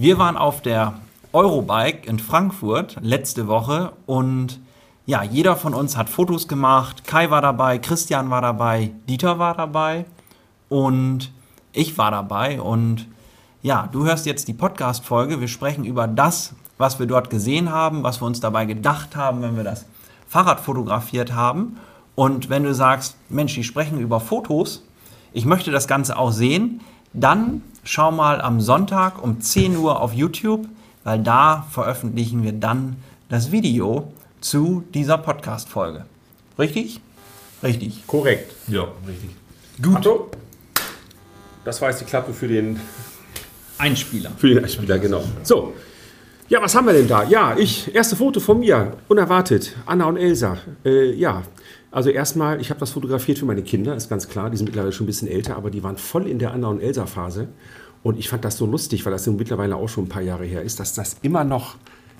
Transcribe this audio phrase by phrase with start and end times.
[0.00, 0.94] Wir waren auf der
[1.32, 4.60] Eurobike in Frankfurt letzte Woche und
[5.06, 7.02] ja, jeder von uns hat Fotos gemacht.
[7.02, 10.04] Kai war dabei, Christian war dabei, Dieter war dabei
[10.68, 11.32] und
[11.72, 12.60] ich war dabei.
[12.60, 13.08] Und
[13.60, 15.40] ja, du hörst jetzt die Podcast-Folge.
[15.40, 19.42] Wir sprechen über das, was wir dort gesehen haben, was wir uns dabei gedacht haben,
[19.42, 19.84] wenn wir das
[20.28, 21.76] Fahrrad fotografiert haben.
[22.14, 24.84] Und wenn du sagst, Mensch, die sprechen über Fotos,
[25.32, 30.12] ich möchte das Ganze auch sehen, dann schau mal am Sonntag um 10 Uhr auf
[30.12, 30.68] YouTube,
[31.04, 32.96] weil da veröffentlichen wir dann
[33.30, 34.12] das Video
[34.42, 36.04] zu dieser Podcast-Folge.
[36.58, 37.00] Richtig?
[37.62, 38.06] Richtig.
[38.06, 38.54] Korrekt.
[38.68, 39.30] Ja, richtig.
[39.82, 39.96] Gut.
[39.96, 40.20] Achtung.
[41.64, 42.78] Das war jetzt die Klappe für den
[43.78, 44.32] Einspieler.
[44.36, 45.24] Für den Einspieler, genau.
[45.42, 45.72] So.
[46.50, 47.24] Ja, was haben wir denn da?
[47.24, 49.76] Ja, ich, erste Foto von mir, unerwartet.
[49.86, 50.58] Anna und Elsa.
[50.84, 51.42] Äh, ja,
[51.90, 54.50] also erstmal, ich habe das fotografiert für meine Kinder, ist ganz klar.
[54.50, 56.80] Die sind mittlerweile schon ein bisschen älter, aber die waren voll in der Anna und
[56.80, 57.48] Elsa-Phase.
[58.02, 60.62] Und ich fand das so lustig, weil das mittlerweile auch schon ein paar Jahre her
[60.62, 61.76] ist, dass das immer noch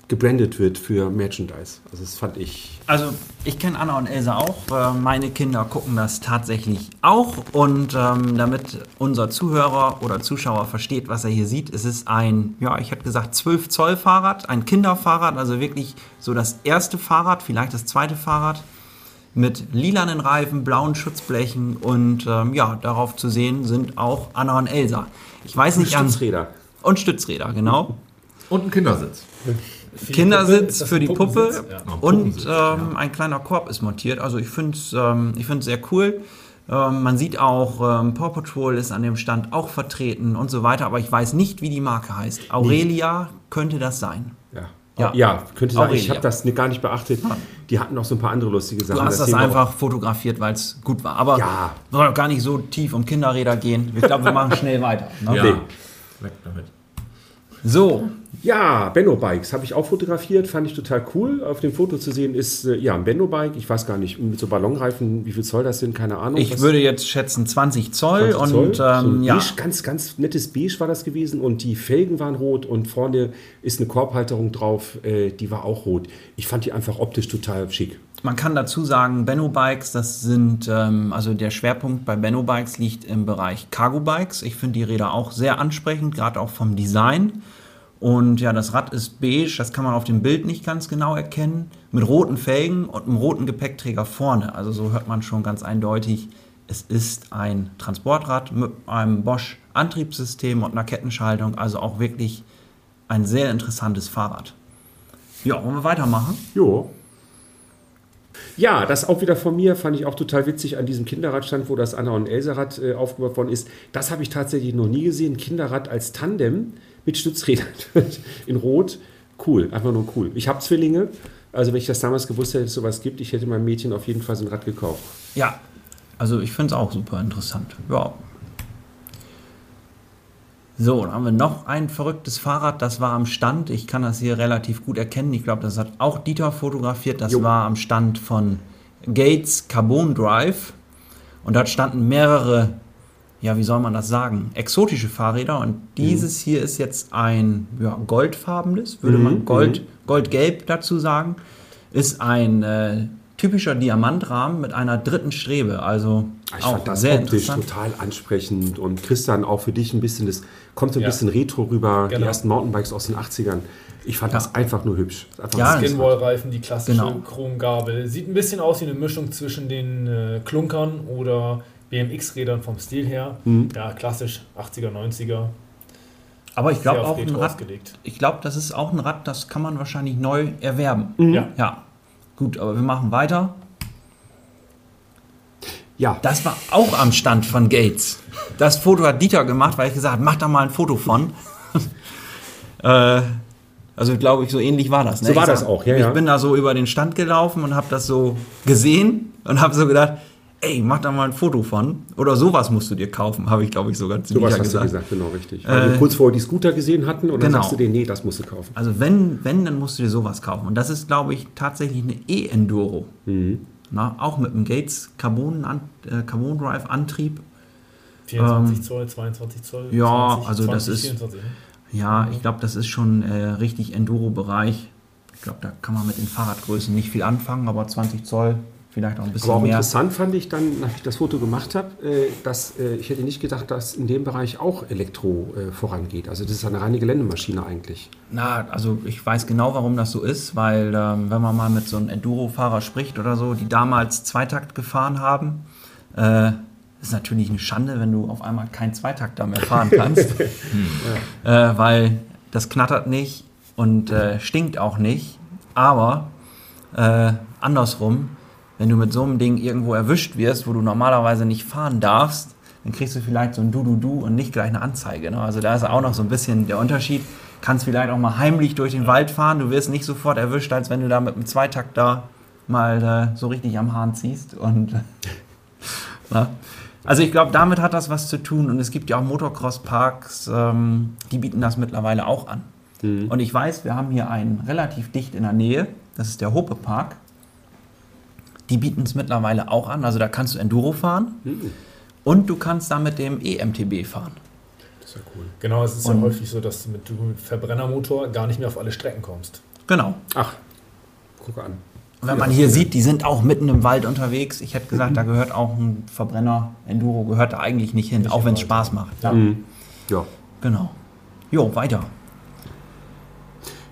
[0.09, 1.77] gebrandet wird für Merchandise.
[1.91, 2.79] Also das fand ich.
[2.87, 3.13] Also
[3.45, 4.57] ich kenne Anna und Elsa auch.
[4.71, 7.35] Äh, meine Kinder gucken das tatsächlich auch.
[7.53, 12.55] Und ähm, damit unser Zuhörer oder Zuschauer versteht, was er hier sieht, es ist ein,
[12.59, 17.43] ja, ich hätte gesagt 12 Zoll Fahrrad, ein Kinderfahrrad, also wirklich so das erste Fahrrad,
[17.43, 18.63] vielleicht das zweite Fahrrad
[19.35, 24.65] mit lilanen Reifen, blauen Schutzblechen und ähm, ja, darauf zu sehen sind auch Anna und
[24.65, 25.05] Elsa.
[25.43, 26.47] Ich weiß nicht und Stützräder.
[26.81, 27.97] und Stützräder, genau.
[28.49, 29.23] Und ein Kindersitz.
[30.11, 31.93] Kindersitz für die Puppe ja.
[32.01, 34.19] und ähm, ein kleiner Korb ist montiert.
[34.19, 36.21] Also ich finde es ähm, sehr cool.
[36.69, 40.61] Ähm, man sieht auch, ähm, Paw Patrol ist an dem Stand auch vertreten und so
[40.61, 42.51] weiter, aber ich weiß nicht, wie die Marke heißt.
[42.51, 43.37] Aurelia nee.
[43.49, 44.35] könnte das sein.
[44.51, 44.69] Ja.
[44.99, 45.87] Ja, ja könnte sein.
[45.87, 46.01] Aurelia.
[46.01, 47.21] Ich habe das gar nicht beachtet.
[47.69, 48.99] Die hatten noch so ein paar andere lustige Sachen.
[48.99, 51.15] Du hast das, das einfach fotografiert, weil es gut war.
[51.15, 51.71] Aber ja.
[51.91, 53.91] soll doch gar nicht so tief um Kinderräder gehen.
[53.95, 55.07] Ich glaube, wir machen schnell weiter.
[55.21, 55.35] Ne?
[55.35, 55.43] Ja.
[55.43, 55.53] Nee.
[56.19, 56.65] Weg damit.
[57.63, 58.09] So.
[58.41, 61.43] Ja, Benno Bikes habe ich auch fotografiert, fand ich total cool.
[61.43, 63.53] Auf dem Foto zu sehen ist äh, ja ein Benno Bike.
[63.57, 66.39] Ich weiß gar nicht, mit so Ballonreifen, wie viel Zoll das sind, keine Ahnung.
[66.39, 68.65] Ich würde jetzt schätzen 20 Zoll 20 Zoll.
[68.65, 69.33] und ähm, so ja.
[69.35, 73.31] Beige, ganz, ganz nettes Beige war das gewesen und die Felgen waren rot und vorne
[73.61, 76.07] ist eine Korbhalterung drauf, äh, die war auch rot.
[76.37, 77.99] Ich fand die einfach optisch total schick.
[78.21, 82.77] Man kann dazu sagen, Benno Bikes, das sind, ähm, also der Schwerpunkt bei Benno Bikes
[82.77, 84.43] liegt im Bereich Cargo Bikes.
[84.43, 87.41] Ich finde die Räder auch sehr ansprechend, gerade auch vom Design.
[87.99, 91.15] Und ja, das Rad ist beige, das kann man auf dem Bild nicht ganz genau
[91.15, 94.55] erkennen, mit roten Felgen und einem roten Gepäckträger vorne.
[94.55, 96.29] Also so hört man schon ganz eindeutig,
[96.67, 102.43] es ist ein Transportrad mit einem Bosch Antriebssystem und einer Kettenschaltung, also auch wirklich
[103.07, 104.53] ein sehr interessantes Fahrrad.
[105.43, 106.37] Ja, wollen wir weitermachen?
[106.53, 106.91] Jo.
[108.55, 111.75] Ja, das auch wieder von mir fand ich auch total witzig an diesem Kinderradstand, wo
[111.75, 113.67] das Anna und Elsa-Rad äh, aufgebaut worden ist.
[113.91, 115.37] Das habe ich tatsächlich noch nie gesehen.
[115.37, 116.73] Kinderrad als Tandem
[117.09, 117.65] mit Stützrädern
[118.45, 118.99] in Rot.
[119.47, 120.29] Cool, einfach nur cool.
[120.35, 121.07] Ich habe Zwillinge,
[121.51, 123.93] also wenn ich das damals gewusst hätte, dass es sowas gibt, ich hätte meinem Mädchen
[123.93, 125.01] auf jeden Fall so ein Rad gekauft.
[125.33, 125.59] Ja,
[126.19, 127.75] also ich finde es auch super interessant.
[127.89, 128.13] Ja.
[130.77, 133.71] So, dann haben wir noch ein verrücktes Fahrrad, das war am Stand.
[133.71, 135.33] Ich kann das hier relativ gut erkennen.
[135.33, 137.21] Ich glaube, das hat auch Dieter fotografiert.
[137.21, 137.41] Das jo.
[137.41, 138.59] war am Stand von
[139.11, 140.73] Gates Carbon Drive.
[141.43, 142.75] Und dort standen mehrere
[143.41, 145.59] ja, wie soll man das sagen, exotische Fahrräder.
[145.59, 146.51] Und dieses mhm.
[146.51, 149.23] hier ist jetzt ein ja, goldfarbenes, würde mhm.
[149.23, 150.07] man Gold, mhm.
[150.07, 151.35] goldgelb dazu sagen,
[151.91, 153.07] ist ein äh,
[153.37, 155.81] typischer Diamantrahmen mit einer dritten Strebe.
[155.81, 156.25] Also
[156.57, 160.27] ich auch fand das sehr optisch total ansprechend und Christian auch für dich ein bisschen,
[160.27, 160.41] das
[160.75, 161.09] kommt so ein ja.
[161.09, 162.19] bisschen retro rüber, genau.
[162.19, 163.59] die ersten Mountainbikes aus den 80ern.
[164.05, 164.39] Ich fand ja.
[164.39, 165.27] das einfach nur hübsch.
[165.41, 167.19] Einfach ja, Skinwall-Reifen, die klassische genau.
[167.19, 168.07] Chromgabel.
[168.07, 173.05] Sieht ein bisschen aus wie eine Mischung zwischen den äh, Klunkern oder BMX-Rädern vom Stil
[173.05, 173.37] her.
[173.45, 173.69] Mhm.
[173.75, 175.47] Ja, klassisch 80er, 90er.
[176.55, 177.55] Aber ich glaube auch ein Rad,
[178.03, 181.13] ich glaube, das ist auch ein Rad, das kann man wahrscheinlich neu erwerben.
[181.17, 181.33] Mhm.
[181.33, 181.47] Ja.
[181.57, 181.83] ja.
[182.35, 183.53] Gut, aber wir machen weiter.
[185.97, 186.17] Ja.
[186.21, 188.19] Das war auch am Stand von Gates.
[188.57, 191.33] Das Foto hat Dieter gemacht, weil ich gesagt habe, mach da mal ein Foto von.
[192.83, 193.21] äh,
[193.95, 195.21] also glaube ich, so ähnlich war das.
[195.21, 195.29] Ne?
[195.29, 195.95] So war ich das auch, ja.
[195.95, 196.09] Ich ja.
[196.11, 199.85] bin da so über den Stand gelaufen und habe das so gesehen und habe so
[199.87, 200.13] gedacht,
[200.61, 202.03] ey, mach da mal ein Foto von.
[202.17, 204.85] Oder sowas musst du dir kaufen, habe ich, glaube ich, sogar zu Sowas hast gesagt.
[204.85, 205.67] du gesagt, genau, richtig.
[205.67, 207.59] Weil äh, kurz vorher die Scooter gesehen hatten oder genau.
[207.59, 208.71] sagst du dir, nee, das musst du kaufen?
[208.75, 210.67] Also wenn, wenn, dann musst du dir sowas kaufen.
[210.67, 213.05] Und das ist, glaube ich, tatsächlich eine E-Enduro.
[213.25, 213.65] Mhm.
[213.91, 215.65] Na, auch mit einem Gates Carbon,
[216.05, 217.39] äh, Carbon Drive Antrieb.
[218.27, 219.87] 24 ähm, Zoll, 22 Zoll.
[219.91, 221.01] Ja, 20, also 20, das ist.
[221.01, 221.47] 24, ne?
[221.91, 224.89] Ja, ich glaube, das ist schon äh, richtig Enduro-Bereich.
[225.33, 228.57] Ich glaube, da kann man mit den Fahrradgrößen nicht viel anfangen, aber 20 Zoll
[228.99, 229.71] vielleicht auch ein bisschen Aber auch mehr.
[229.71, 233.21] interessant fand ich dann, nachdem ich das Foto gemacht habe, äh, dass äh, ich hätte
[233.23, 236.29] nicht gedacht, dass in dem Bereich auch Elektro äh, vorangeht.
[236.29, 238.09] Also das ist eine reine Geländemaschine eigentlich.
[238.31, 241.87] Na, also ich weiß genau, warum das so ist, weil ähm, wenn man mal mit
[241.87, 245.65] so einem Enduro-Fahrer spricht oder so, die damals Zweitakt gefahren haben,
[246.15, 246.51] äh,
[247.01, 250.39] ist natürlich eine Schande, wenn du auf einmal keinen Zweitakter mehr fahren kannst,
[251.43, 252.19] äh, weil
[252.51, 255.39] das knattert nicht und äh, stinkt auch nicht.
[255.75, 256.27] Aber
[256.95, 258.31] äh, andersrum,
[258.79, 262.55] wenn du mit so einem Ding irgendwo erwischt wirst, wo du normalerweise nicht fahren darfst,
[262.83, 265.29] dann kriegst du vielleicht so ein Du-Du-Du und nicht gleich eine Anzeige.
[265.29, 265.39] Ne?
[265.39, 267.21] Also da ist auch noch so ein bisschen der Unterschied.
[267.61, 270.89] Kannst vielleicht auch mal heimlich durch den Wald fahren, du wirst nicht sofort erwischt, als
[270.89, 272.23] wenn du da mit einem Zweitakt da
[272.67, 274.53] mal äh, so richtig am Hahn ziehst.
[274.53, 274.95] Und,
[276.29, 276.47] na?
[277.03, 278.69] Also ich glaube, damit hat das was zu tun.
[278.69, 282.63] Und es gibt ja auch Motocross-Parks, ähm, die bieten das mittlerweile auch an.
[283.01, 286.53] Und ich weiß, wir haben hier einen relativ dicht in der Nähe, das ist der
[286.53, 287.15] Hope Park.
[288.69, 291.35] Die bieten es mittlerweile auch an, also da kannst du Enduro fahren
[292.23, 294.31] und du kannst da mit dem EMTB fahren.
[295.01, 295.45] Das ist ja cool.
[295.59, 298.67] Genau, es ist Und- ja häufig so, dass du mit dem Verbrennermotor gar nicht mehr
[298.67, 299.61] auf alle Strecken kommst.
[299.87, 300.13] Genau.
[300.35, 300.53] Ach,
[301.43, 301.73] gucke an.
[302.21, 304.59] Und wenn man hier sieht, die sind auch mitten im Wald unterwegs.
[304.59, 308.31] Ich hätte gesagt, da gehört auch ein Verbrenner, Enduro gehört da eigentlich nicht hin, Nicht
[308.31, 308.59] auch wenn es.
[308.59, 309.13] Spaß macht.
[309.23, 309.33] Ja.
[310.09, 310.25] Ja.
[310.61, 310.91] Genau.
[311.49, 312.01] Jo, weiter.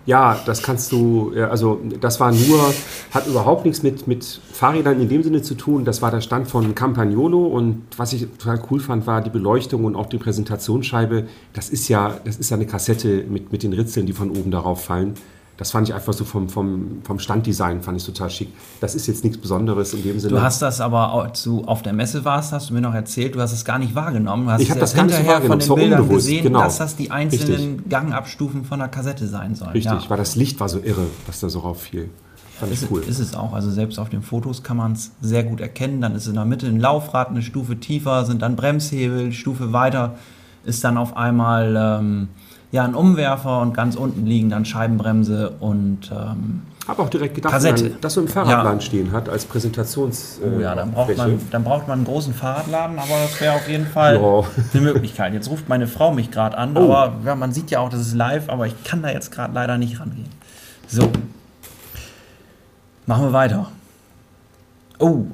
[0.07, 2.74] Ja, das kannst du, also das war nur,
[3.12, 5.83] hat überhaupt nichts mit, mit Fahrrädern in dem Sinne zu tun.
[5.83, 9.83] Das war der Stand von Campagnolo und was ich total cool fand, war die Beleuchtung
[9.83, 11.27] und auch die Präsentationsscheibe.
[11.51, 14.50] Das ist ja, das ist ja eine Kassette mit, mit den Ritzeln, die von oben
[14.50, 15.15] darauf fallen.
[15.57, 18.50] Das fand ich einfach so vom, vom, vom Standdesign, fand ich total schick.
[18.80, 20.36] Das ist jetzt nichts Besonderes in dem Sinne.
[20.36, 23.33] Du hast das aber, als du auf der Messe warst, hast du mir noch erzählt,
[23.33, 24.45] du hast es gar nicht wahrgenommen.
[24.45, 26.62] Du hast Ich hab es das gar nicht wahrgenommen, von den Bildern unbewusst, gesehen, genau.
[26.62, 29.71] dass das die einzelnen Gangabstufen von der Kassette sein sollen.
[29.71, 30.09] Richtig, Ja.
[30.09, 32.09] weil das Licht war so irre, was da so rauffiel.
[32.59, 33.01] Fand ich Ist, cool.
[33.07, 33.54] ist es auch.
[33.54, 36.01] Also selbst auf den Fotos kann man es sehr gut erkennen.
[36.01, 40.15] Dann ist in der Mitte ein Laufrad, eine Stufe tiefer, sind dann Bremshebel, Stufe weiter
[40.65, 42.27] ist dann auf einmal ähm,
[42.71, 47.53] ja, ein Umwerfer und ganz unten liegen dann Scheibenbremse und ähm, Habe auch direkt gedacht,
[47.53, 47.85] Kassette.
[47.85, 50.39] wenn man das so im Fahrradplan stehen hat als Präsentations.
[50.43, 53.69] oh ja, dann braucht, man, dann braucht man einen großen Fahrradladen, aber das wäre auf
[53.69, 54.43] jeden Fall Ja.
[54.73, 55.33] eine Möglichkeit.
[55.33, 56.93] Jetzt ruft meine Frau mich gerade an, Oh.
[56.93, 59.53] aber ja, man sieht ja auch, das ist live, aber ich kann da jetzt gerade
[59.53, 60.27] leider nicht rangehen.
[60.87, 61.09] So.
[63.05, 63.71] Machen wir weiter.
[64.99, 65.25] Oh.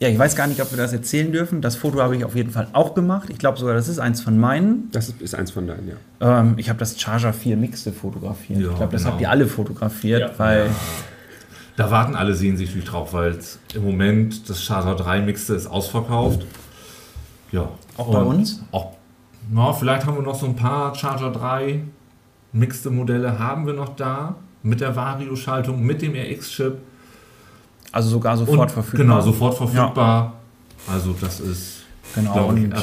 [0.00, 1.60] Ja, ich weiß gar nicht, ob wir das erzählen dürfen.
[1.60, 3.30] Das Foto habe ich auf jeden Fall auch gemacht.
[3.30, 4.88] Ich glaube sogar, das ist eins von meinen.
[4.92, 6.40] Das ist, eins von deinen, ja.
[6.40, 8.60] Ähm, ich habe das Charger 4 Mixte fotografiert.
[8.60, 9.12] Ja, ich glaube, das genau.
[9.14, 10.30] habt ihr alle fotografiert, Ja.
[10.38, 10.70] weil
[11.76, 13.38] Da warten alle sehnsüchtig drauf, weil
[13.74, 16.46] im Moment das Charger 3 Mixte ist ausverkauft.
[17.50, 17.68] Ja.
[17.96, 18.62] Auch bei uns?
[18.70, 18.92] Auch,
[19.50, 21.82] na, vielleicht haben wir noch so ein paar Charger 3
[22.52, 24.36] Mixte Modelle haben wir noch da.
[24.62, 26.78] Mit der Vario-Schaltung, mit dem RX-Chip.
[27.92, 29.06] Also sogar sofort Und- verfügbar.
[29.06, 30.34] Genau, sofort verfügbar.
[30.92, 31.82] Also das ist,
[32.14, 32.74] Genau, und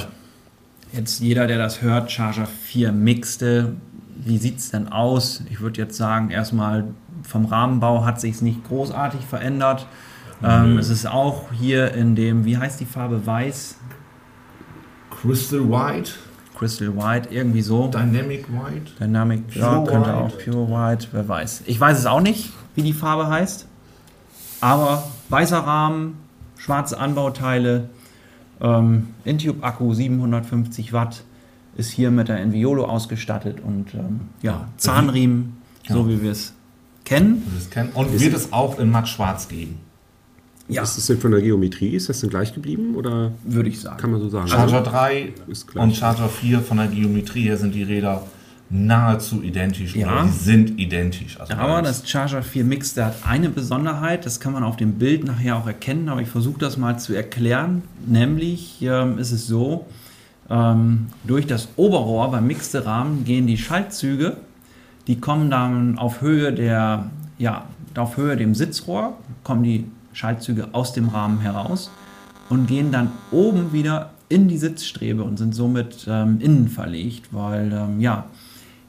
[0.94, 3.74] jetzt jeder, der das hört, Charger 4 Mixte,
[4.18, 5.42] wie sieht es denn aus?
[5.50, 6.86] Ich würde jetzt sagen, erstmal
[7.24, 9.88] vom Rahmenbau hat sich nicht großartig verändert.
[10.44, 13.78] Ähm, es ist auch hier in dem, wie heißt die Farbe, weiß,
[15.10, 16.12] Crystal White,
[16.58, 17.88] Crystal White, irgendwie so.
[17.88, 18.92] Dynamic White.
[19.00, 20.14] Dynamic, ja, könnte White.
[20.18, 21.64] auch Pure White, wer weiß.
[21.66, 23.68] Ich weiß es auch nicht, wie die Farbe heißt.
[24.62, 26.18] Aber weißer Rahmen,
[26.58, 27.90] schwarze Anbauteile,
[28.62, 31.24] ähm, Intube-Akku 750 Watt,
[31.78, 35.58] ist hier mit der Enviolo ausgestattet und ähm, ja, Zahnriemen,
[35.88, 36.54] so wie wir es
[37.04, 37.44] kennen.
[37.70, 37.90] Kennen.
[37.94, 39.80] Und wird es auch in matt schwarz geben.
[40.68, 41.90] Ja, Ist das denn von der Geometrie?
[41.90, 43.98] Ist das denn gleich geblieben oder würde ich sagen.
[43.98, 44.48] kann man so sagen?
[44.48, 45.84] Charger 3 ist gleich.
[45.84, 48.26] und Charger 4 von der Geometrie her sind die Räder
[48.70, 49.96] nahezu identisch.
[49.96, 50.08] Ja.
[50.12, 51.40] Oder die sind identisch.
[51.40, 54.94] Also Aber das- das Charger 4 Mixte hat eine Besonderheit, das kann man auf dem
[54.94, 57.84] Bild nachher auch erkennen, aber ich versuche das mal zu erklären.
[58.08, 59.86] Nämlich ähm, ist es so,
[60.50, 64.38] ähm, durch das Oberrohr beim mixte Rahmen gehen die Schaltzüge,
[65.08, 70.94] die kommen dann auf Höhe der, ja, auf Höhe dem Sitzrohr, kommen die Schaltzüge aus
[70.94, 71.92] dem Rahmen heraus
[72.50, 77.72] und gehen dann oben wieder in die Sitzstrebe und sind somit ähm, innen verlegt, weil
[77.72, 78.26] ähm, ja,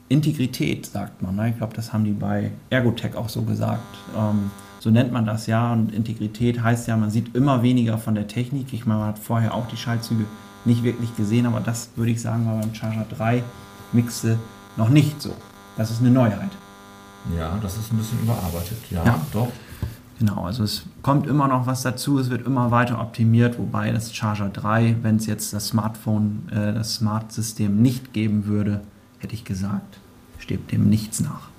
[0.09, 1.35] Integrität sagt man.
[1.35, 1.49] Ne?
[1.49, 3.81] Ich glaube, das haben die bei Ergotech auch so gesagt.
[4.17, 5.73] Ähm, so nennt man das ja.
[5.73, 8.71] Und Integrität heißt ja, man sieht immer weniger von der Technik.
[8.73, 10.25] Ich meine, man hat vorher auch die Schaltzüge
[10.65, 13.43] nicht wirklich gesehen, aber das würde ich sagen, war beim Charger 3
[13.93, 14.37] Mixte
[14.75, 15.33] noch nicht so.
[15.77, 16.49] Das ist eine Neuheit.
[17.37, 18.77] ja, das ist ein bisschen überarbeitet.
[18.89, 19.21] Ja, Ja.
[19.33, 19.49] doch.
[20.19, 24.15] Genau, also es kommt immer noch was dazu, es wird immer weiter optimiert, wobei das
[24.15, 28.81] Charger 3, wenn es jetzt das Smartphone, äh, das Smart-System nicht geben würde,
[29.19, 29.99] hätte ich gesagt,
[30.39, 31.49] steht dem nichts nach.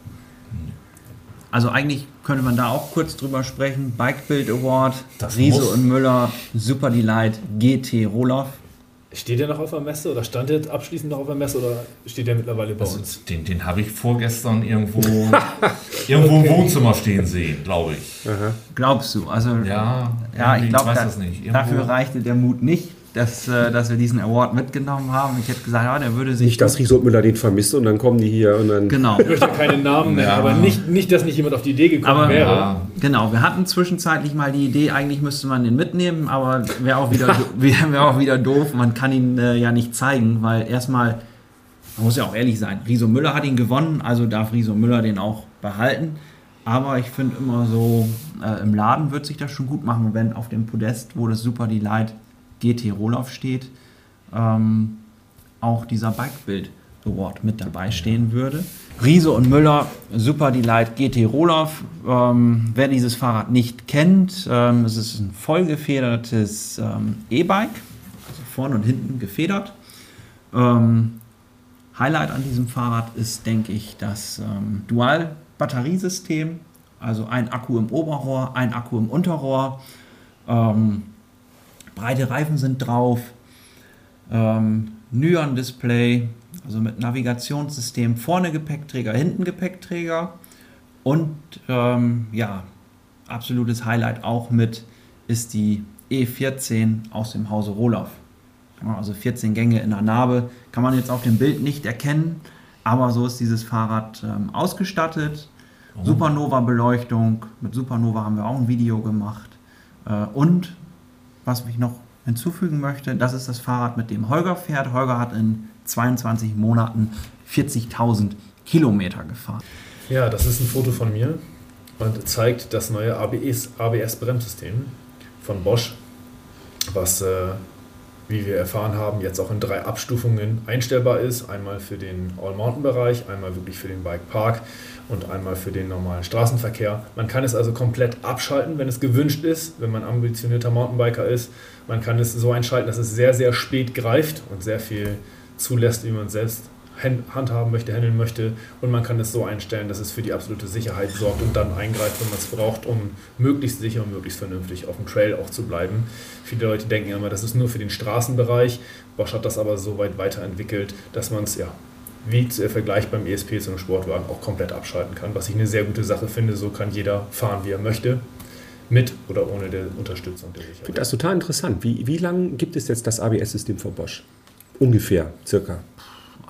[1.51, 3.95] Also eigentlich könnte man da auch kurz drüber sprechen.
[3.97, 8.49] Bike Build Award, das Riese und Müller, Super Delight, GT Roloff.
[9.11, 11.87] Steht der noch auf der Messe oder stand der abschließend noch auf der Messe oder
[12.05, 13.25] steht der mittlerweile bei also, uns?
[13.25, 15.01] Den, den habe ich vorgestern irgendwo,
[16.09, 16.49] irgendwo okay.
[16.49, 18.29] im Wohnzimmer stehen sehen, glaube ich.
[18.29, 18.53] Aha.
[18.75, 19.27] Glaubst du?
[19.27, 21.11] Also, ja, ja ich glaube, da,
[21.53, 22.89] dafür reichte der Mut nicht
[23.19, 25.37] dass, äh, dass wir diesen Award mitgenommen haben.
[25.41, 26.47] Ich hätte gesagt, ja, der würde sich.
[26.47, 28.89] Nicht, dass Riso Müller den vermisst und dann kommen die hier und dann.
[28.89, 29.19] Genau.
[29.19, 30.37] Ich möchte keine Namen nennen, ja.
[30.37, 32.51] aber nicht, nicht, dass nicht jemand auf die Idee gekommen aber, wäre.
[32.51, 32.81] Ja.
[33.01, 37.11] Genau, wir hatten zwischenzeitlich mal die Idee, eigentlich müsste man den mitnehmen, aber wäre auch,
[37.11, 38.73] wieder, wär auch wieder doof.
[38.73, 41.19] Man kann ihn äh, ja nicht zeigen, weil erstmal,
[41.97, 45.03] man muss ja auch ehrlich sein, Riso Müller hat ihn gewonnen, also darf Riso Müller
[45.03, 46.17] den auch behalten.
[46.65, 48.07] Aber ich finde immer so,
[48.45, 51.43] äh, im Laden wird sich das schon gut machen, wenn auf dem Podest, wo das
[51.43, 52.13] Super Delight
[52.61, 53.71] GT Rohloff steht,
[54.35, 54.99] ähm,
[55.61, 56.71] auch dieser Bike-Build
[57.05, 58.65] Award mit dabei stehen würde.
[59.03, 61.85] Riese und Müller, Super Delight GT Rohloff.
[62.07, 67.71] Ähm, wer dieses Fahrrad nicht kennt, ähm, es ist ein vollgefedertes ähm, E-Bike,
[68.29, 69.73] also vorne und hinten gefedert.
[70.53, 71.21] Ähm,
[71.99, 76.61] Highlight an diesem Fahrrad ist, denke ich, das ähm, Dual-Batteriesystem,
[77.01, 79.81] also ein Akku im Oberrohr, ein Akku im Unterrohr.
[80.49, 81.03] Ähm,
[81.99, 83.21] breite Reifen sind drauf,
[84.31, 86.29] ähm, Nyon-Display,
[86.65, 90.35] also mit Navigationssystem, vorne Gepäckträger, hinten Gepäckträger
[91.03, 91.37] und
[91.69, 92.65] ähm, ja,
[93.27, 94.85] absolutes Highlight auch mit
[95.27, 98.11] ist die E14 aus dem Hause Rohloff.
[98.97, 102.41] Also 14 Gänge in der Narbe, kann man jetzt auf dem Bild nicht erkennen,
[102.85, 105.49] aber so ist dieses Fahrrad ähm, ausgestattet.
[106.05, 109.51] Supernova-Beleuchtung, mit Supernova haben wir auch ein Video gemacht.
[110.07, 110.77] Äh, und
[111.49, 114.93] was ich noch hinzufügen möchte, das ist das Fahrrad, mit dem Holger fährt.
[114.93, 117.11] Holger hat in 22 Monaten
[117.51, 118.33] 40.000
[118.65, 119.63] Kilometer gefahren.
[120.09, 121.39] Ja, das ist ein Foto von mir
[121.99, 124.87] und zeigt das neue ABS-Bremssystem
[125.43, 125.95] von Bosch,
[126.93, 127.53] was, äh,
[128.29, 131.49] wie wir erfahren haben, jetzt auch in drei Abstufungen einstellbar ist.
[131.49, 134.61] Einmal für den All-Mountain-Bereich, einmal wirklich für den Bike-Park
[135.09, 137.07] und einmal für den normalen Straßenverkehr.
[137.17, 141.51] Man kann es also komplett abschalten, wenn es gewünscht ist, wenn man ambitionierter Mountainbiker ist.
[141.87, 145.17] Man kann es so einschalten, dass es sehr, sehr spät greift und sehr viel
[145.57, 146.65] zulässt, wie man selbst
[147.03, 148.53] handhaben möchte, handeln möchte.
[148.81, 151.73] Und man kann es so einstellen, dass es für die absolute Sicherheit sorgt und dann
[151.75, 155.51] eingreift, wenn man es braucht, um möglichst sicher und möglichst vernünftig auf dem Trail auch
[155.51, 156.05] zu bleiben.
[156.45, 158.81] Viele Leute denken immer, das ist nur für den Straßenbereich.
[159.17, 161.69] Bosch hat das aber so weit weiterentwickelt, dass man es ja
[162.27, 165.67] wie zu Vergleich beim ESP zu einem Sportwagen auch komplett abschalten kann, was ich eine
[165.67, 166.57] sehr gute Sache finde.
[166.57, 168.21] So kann jeder fahren, wie er möchte,
[168.91, 170.81] mit oder ohne der Unterstützung der Sicherheit.
[170.81, 171.83] Ich finde das total interessant.
[171.85, 174.25] Wie, wie lange gibt es jetzt das ABS-System von Bosch?
[174.79, 175.81] Ungefähr, circa.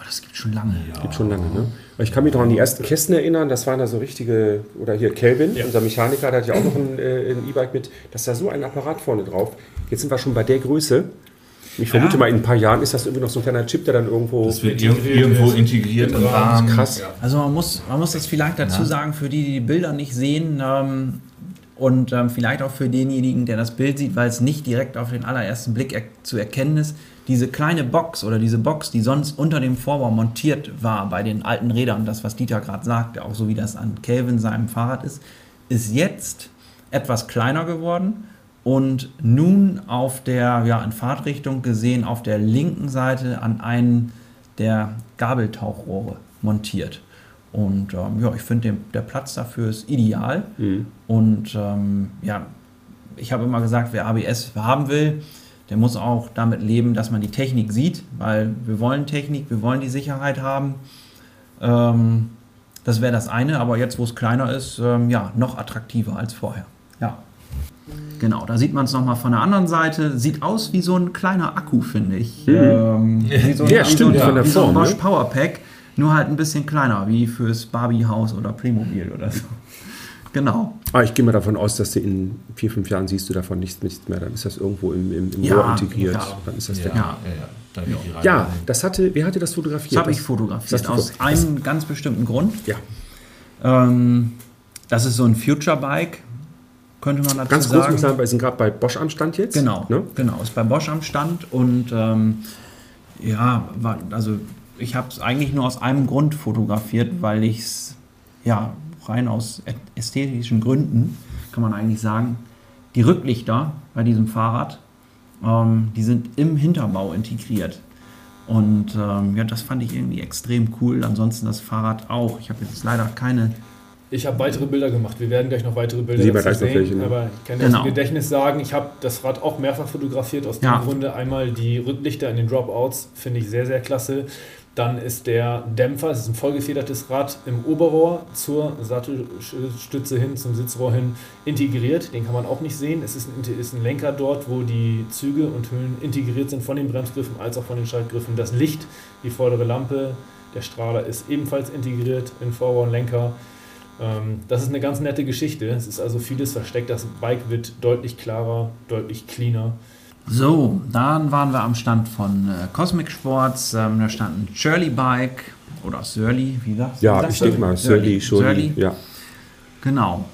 [0.09, 0.75] Das gibt schon lange.
[0.95, 1.03] Ja.
[1.03, 1.67] Gibt schon lange, ne?
[1.99, 4.95] Ich kann mich noch an die ersten Kästen erinnern, das waren da so richtige, oder
[4.95, 5.67] hier Kelvin, ja.
[5.67, 8.49] unser Mechaniker, der hat ja auch noch ein äh, E-Bike mit, das ist da so
[8.49, 9.55] ein Apparat vorne drauf.
[9.91, 11.05] Jetzt sind wir schon bei der Größe.
[11.77, 12.19] Ich vermute ja.
[12.19, 14.07] mal, in ein paar Jahren ist das irgendwie noch so ein kleiner Chip, der dann
[14.07, 14.47] irgendwo.
[14.47, 16.69] Das wird irgendwo integriert im Rahmen.
[16.69, 17.03] Krass.
[17.21, 18.87] Also man muss, man muss das vielleicht dazu ja.
[18.87, 21.21] sagen, für die, die die Bilder nicht sehen, ähm,
[21.79, 25.11] und ähm, vielleicht auch für denjenigen, der das Bild sieht, weil es nicht direkt auf
[25.11, 26.97] den allerersten Blick er zu erkennen ist,
[27.29, 31.45] diese kleine Box oder diese Box, die sonst unter dem Vorbau montiert war bei den
[31.45, 35.05] alten Rädern, das was Dieter gerade sagte, auch so wie das an Kelvin seinem Fahrrad
[35.05, 35.23] ist,
[35.69, 36.51] ist jetzt
[36.91, 38.25] etwas kleiner geworden
[38.65, 44.13] und nun auf der, ja, in Fahrtrichtung gesehen, auf der linken Seite an einen
[44.59, 47.03] der Gabeltauchrohre montiert.
[47.53, 50.45] Und ähm, ja, ich finde, der Platz dafür ist ideal.
[50.59, 50.87] Mhm.
[51.07, 52.47] Und ähm, ja,
[53.17, 55.23] ich habe immer gesagt, wer ABS haben will,
[55.71, 59.61] der muss auch damit leben, dass man die Technik sieht, weil wir wollen Technik, wir
[59.61, 60.77] wollen die Sicherheit haben.
[61.61, 62.31] Ähm,
[62.85, 66.33] das wäre das eine, aber jetzt, wo es kleiner ist, ähm, ja, noch attraktiver als
[66.33, 66.65] vorher.
[67.01, 67.19] Ja.
[68.19, 70.19] Genau, da sieht man es nochmal von der anderen Seite.
[70.19, 72.47] Sieht aus wie so ein kleiner Akku, finde ich.
[72.47, 72.55] Mhm.
[72.55, 74.65] Ähm, wie so ein, ja, stimmt, so, von der wie Form.
[74.65, 74.97] So ein Bosch ne?
[74.97, 75.61] Powerpack,
[75.99, 79.43] nur halt ein bisschen kleiner, wie fürs Barbie-Haus oder Playmobil oder so.
[80.35, 80.79] Genau.
[80.91, 83.33] Aber ah, ich gehe mal davon aus, dass du in vier, fünf Jahren siehst du
[83.33, 84.21] davon nichts, nichts mehr.
[84.21, 86.15] Dann ist das irgendwo im, im, im ja, Rohr integriert.
[86.15, 86.39] Ja.
[86.45, 87.17] Dann ist das ja, ja,
[87.87, 89.93] ja, ja, das hatte, wer hatte das fotografiert?
[89.93, 92.53] Das habe ich fotografiert, aus einem ganz bestimmten Grund.
[92.67, 92.77] Ja.
[93.63, 94.33] Ähm,
[94.89, 96.19] das ist so ein Future-Bike,
[97.01, 97.93] könnte man dazu Ganz kurz sagen.
[97.93, 99.55] muss ich sagen, wir sind gerade bei Bosch am Stand jetzt.
[99.55, 100.03] Genau, ne?
[100.15, 102.39] genau, ist bei Bosch am Stand und ähm,
[103.21, 104.39] ja, war, also
[104.79, 107.97] ich habe es eigentlich nur aus einem Grund fotografiert, weil ich es
[108.45, 108.73] ja
[109.07, 109.63] rein aus
[109.95, 111.17] ästhetischen Gründen,
[111.53, 112.39] kann man eigentlich sagen,
[112.95, 114.79] die Rücklichter bei diesem Fahrrad,
[115.45, 117.81] ähm, die sind im Hinterbau integriert.
[118.47, 121.05] Und ähm, ja, das fand ich irgendwie extrem cool.
[121.05, 122.41] Ansonsten das Fahrrad auch.
[122.41, 123.53] Ich habe jetzt leider keine
[124.11, 125.21] Ich habe weitere Bilder gemacht.
[125.21, 126.99] Wir werden gleich noch weitere Bilder Sehen wir dazu gleich noch welche, sehen.
[126.99, 127.05] ne?
[127.05, 127.71] Aber ich kann Genau.
[127.73, 130.47] das im Gedächtnis sagen, ich habe das Rad auch mehrfach fotografiert.
[130.47, 130.79] Aus Ja.
[130.79, 134.25] dem Grunde einmal die Rücklichter in den Dropouts, finde ich sehr, sehr klasse.
[134.79, 140.55] Dann ist der Dämpfer, es ist ein vollgefedertes Rad im Oberrohr zur Sattelstütze hin, zum
[140.55, 142.15] Sitzrohr hin integriert.
[142.15, 143.03] Den kann man auch nicht sehen.
[143.03, 146.77] Es ist ein, ist ein Lenker dort, wo die Züge und Hüllen integriert sind von
[146.77, 148.37] den Bremsgriffen als auch von den Schaltgriffen.
[148.37, 148.87] Das Licht,
[149.25, 150.15] die vordere Lampe,
[150.55, 153.33] der Strahler ist ebenfalls integriert in Vorrohr und Lenker.
[154.01, 155.69] Ähm, das ist eine ganz nette Geschichte.
[155.71, 156.89] Es ist also vieles versteckt.
[156.89, 159.73] Das Bike wird deutlich klarer, deutlich cleaner.
[160.31, 163.75] So, dann waren wir am Stand von äh, Cosmic Sports.
[163.75, 165.43] Ähm, da stand ein Shirley Bike
[165.85, 168.73] oder Surly, wie sagst Ja, sagst ich denke mal, Surly, Surly.
[168.77, 168.93] Ja.
[169.83, 170.25] Genau.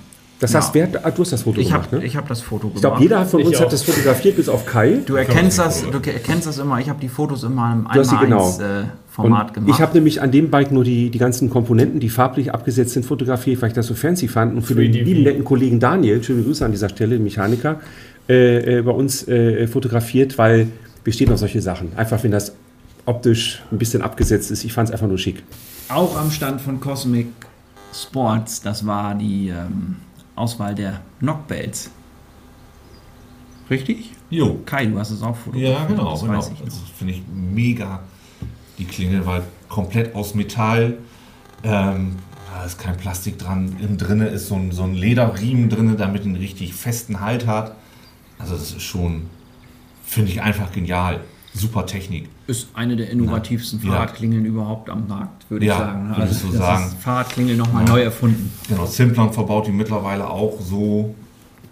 [0.41, 0.59] Das Ja.
[0.61, 2.05] heißt, wer, hat- ah, du hast das Foto Ich gemacht, habe ne?
[2.05, 2.77] ich hab das Foto gemacht.
[2.77, 3.61] Ich glaube, jeder von Ich uns auch.
[3.63, 4.99] hat das fotografiert, bis auf Kai.
[5.07, 6.81] Du erkennst das, du erkennst das immer.
[6.81, 8.51] Ich habe die Fotos immer im Du hast sie 1 genau.
[8.61, 9.71] äh, Format Und gemacht.
[9.71, 13.07] ich habe nämlich an dem Bike nur die, die ganzen Komponenten, die farblich abgesetzt sind,
[13.07, 14.55] fotografiert, weil ich das so fancy fand.
[14.57, 15.05] Und für den 3DV.
[15.05, 17.81] lieben netten Kollegen Daniel, schöne Grüße an dieser Stelle, Mechaniker,
[18.29, 20.69] äh, äh, bei uns äh, fotografiert, weil
[21.05, 21.97] wir stehen auf solche Sachen.
[21.97, 22.55] Einfach, wenn das
[23.07, 24.65] optisch ein bisschen abgesetzt ist.
[24.65, 25.43] Ich fand es einfach nur schick.
[25.89, 27.27] Auch am Stand von Cosmic
[27.93, 29.97] Sports, das war die ähm,
[30.35, 31.91] Auswahl der Knockbells.
[33.71, 34.13] Richtig?
[34.31, 34.59] Jo.
[34.67, 35.79] Kai, du hast es auch fotografiert.
[35.79, 36.11] Ja, genau.
[36.11, 36.39] das genau.
[36.39, 36.89] weiß ich Das noch.
[36.97, 38.01] finde ich mega.
[38.79, 40.99] Die Klinge war komplett aus Metall.
[41.63, 42.17] Ähm,
[42.53, 43.77] da ist kein Plastik dran.
[43.81, 47.75] Innen drinne ist so ein, so ein Lederriemen drin, damit einen richtig festen Halt hat.
[48.45, 49.23] Also das ist schon,
[50.05, 51.21] finde ich einfach genial.
[51.55, 52.29] Super Technik.
[52.47, 53.93] Ist eine der innovativsten Ja.
[53.93, 56.09] Fahrradklingeln überhaupt am Markt, würde Ja, ich sagen.
[56.09, 56.85] Also würdest du das sagen.
[56.89, 58.53] Ist Fahrradklingel nochmal neu erfunden.
[58.69, 61.15] Genau, Simplon verbaut die mittlerweile auch so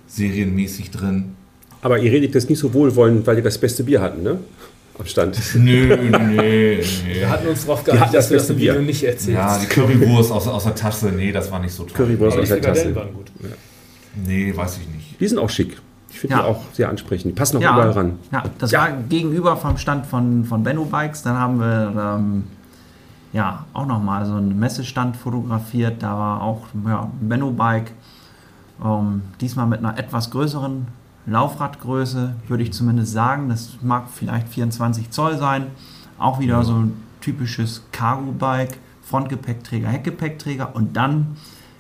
[0.07, 1.35] serienmäßig drin.
[1.83, 4.39] Aber ihr redet das nicht so wohlwollend, weil ihr das beste Bier hatten, ne?
[4.99, 5.37] Am Stand.
[5.57, 5.99] Nö, nö,
[6.39, 6.83] Wir
[7.21, 7.27] nö.
[7.29, 8.83] hatten uns darauf geeinigt, dass das wir das beste im Video Bier.
[8.83, 9.37] nicht erzählen.
[9.37, 11.93] Ja, die Currywurst aus, aus der Tasse, nee, das war nicht so toll.
[12.07, 12.95] Currywurst aus der Tasse.
[12.95, 13.33] Waren gut.
[14.27, 15.21] Nee, weiß ich nicht.
[15.21, 15.77] Die sind auch schick.
[16.13, 16.43] Ich finde Ja.
[16.43, 17.31] die auch sehr ansprechend.
[17.33, 18.19] Die passen auch überall ran.
[18.31, 21.23] Ja, das war gegenüber vom Stand von, von Benno Bikes.
[21.23, 22.45] Dann haben wir ähm,
[23.33, 26.03] ja auch nochmal so einen Messestand fotografiert.
[26.03, 27.93] Da war auch ja, ein Benno Bike.
[28.85, 30.87] Ähm, diesmal mit einer etwas größeren
[31.27, 33.49] Laufradgröße, würde ich zumindest sagen.
[33.49, 35.67] Das mag vielleicht 24 Zoll sein.
[36.19, 38.79] Auch wieder so ein typisches Cargo-Bike.
[39.05, 41.37] Frontgepäckträger, Heckgepäckträger und dann,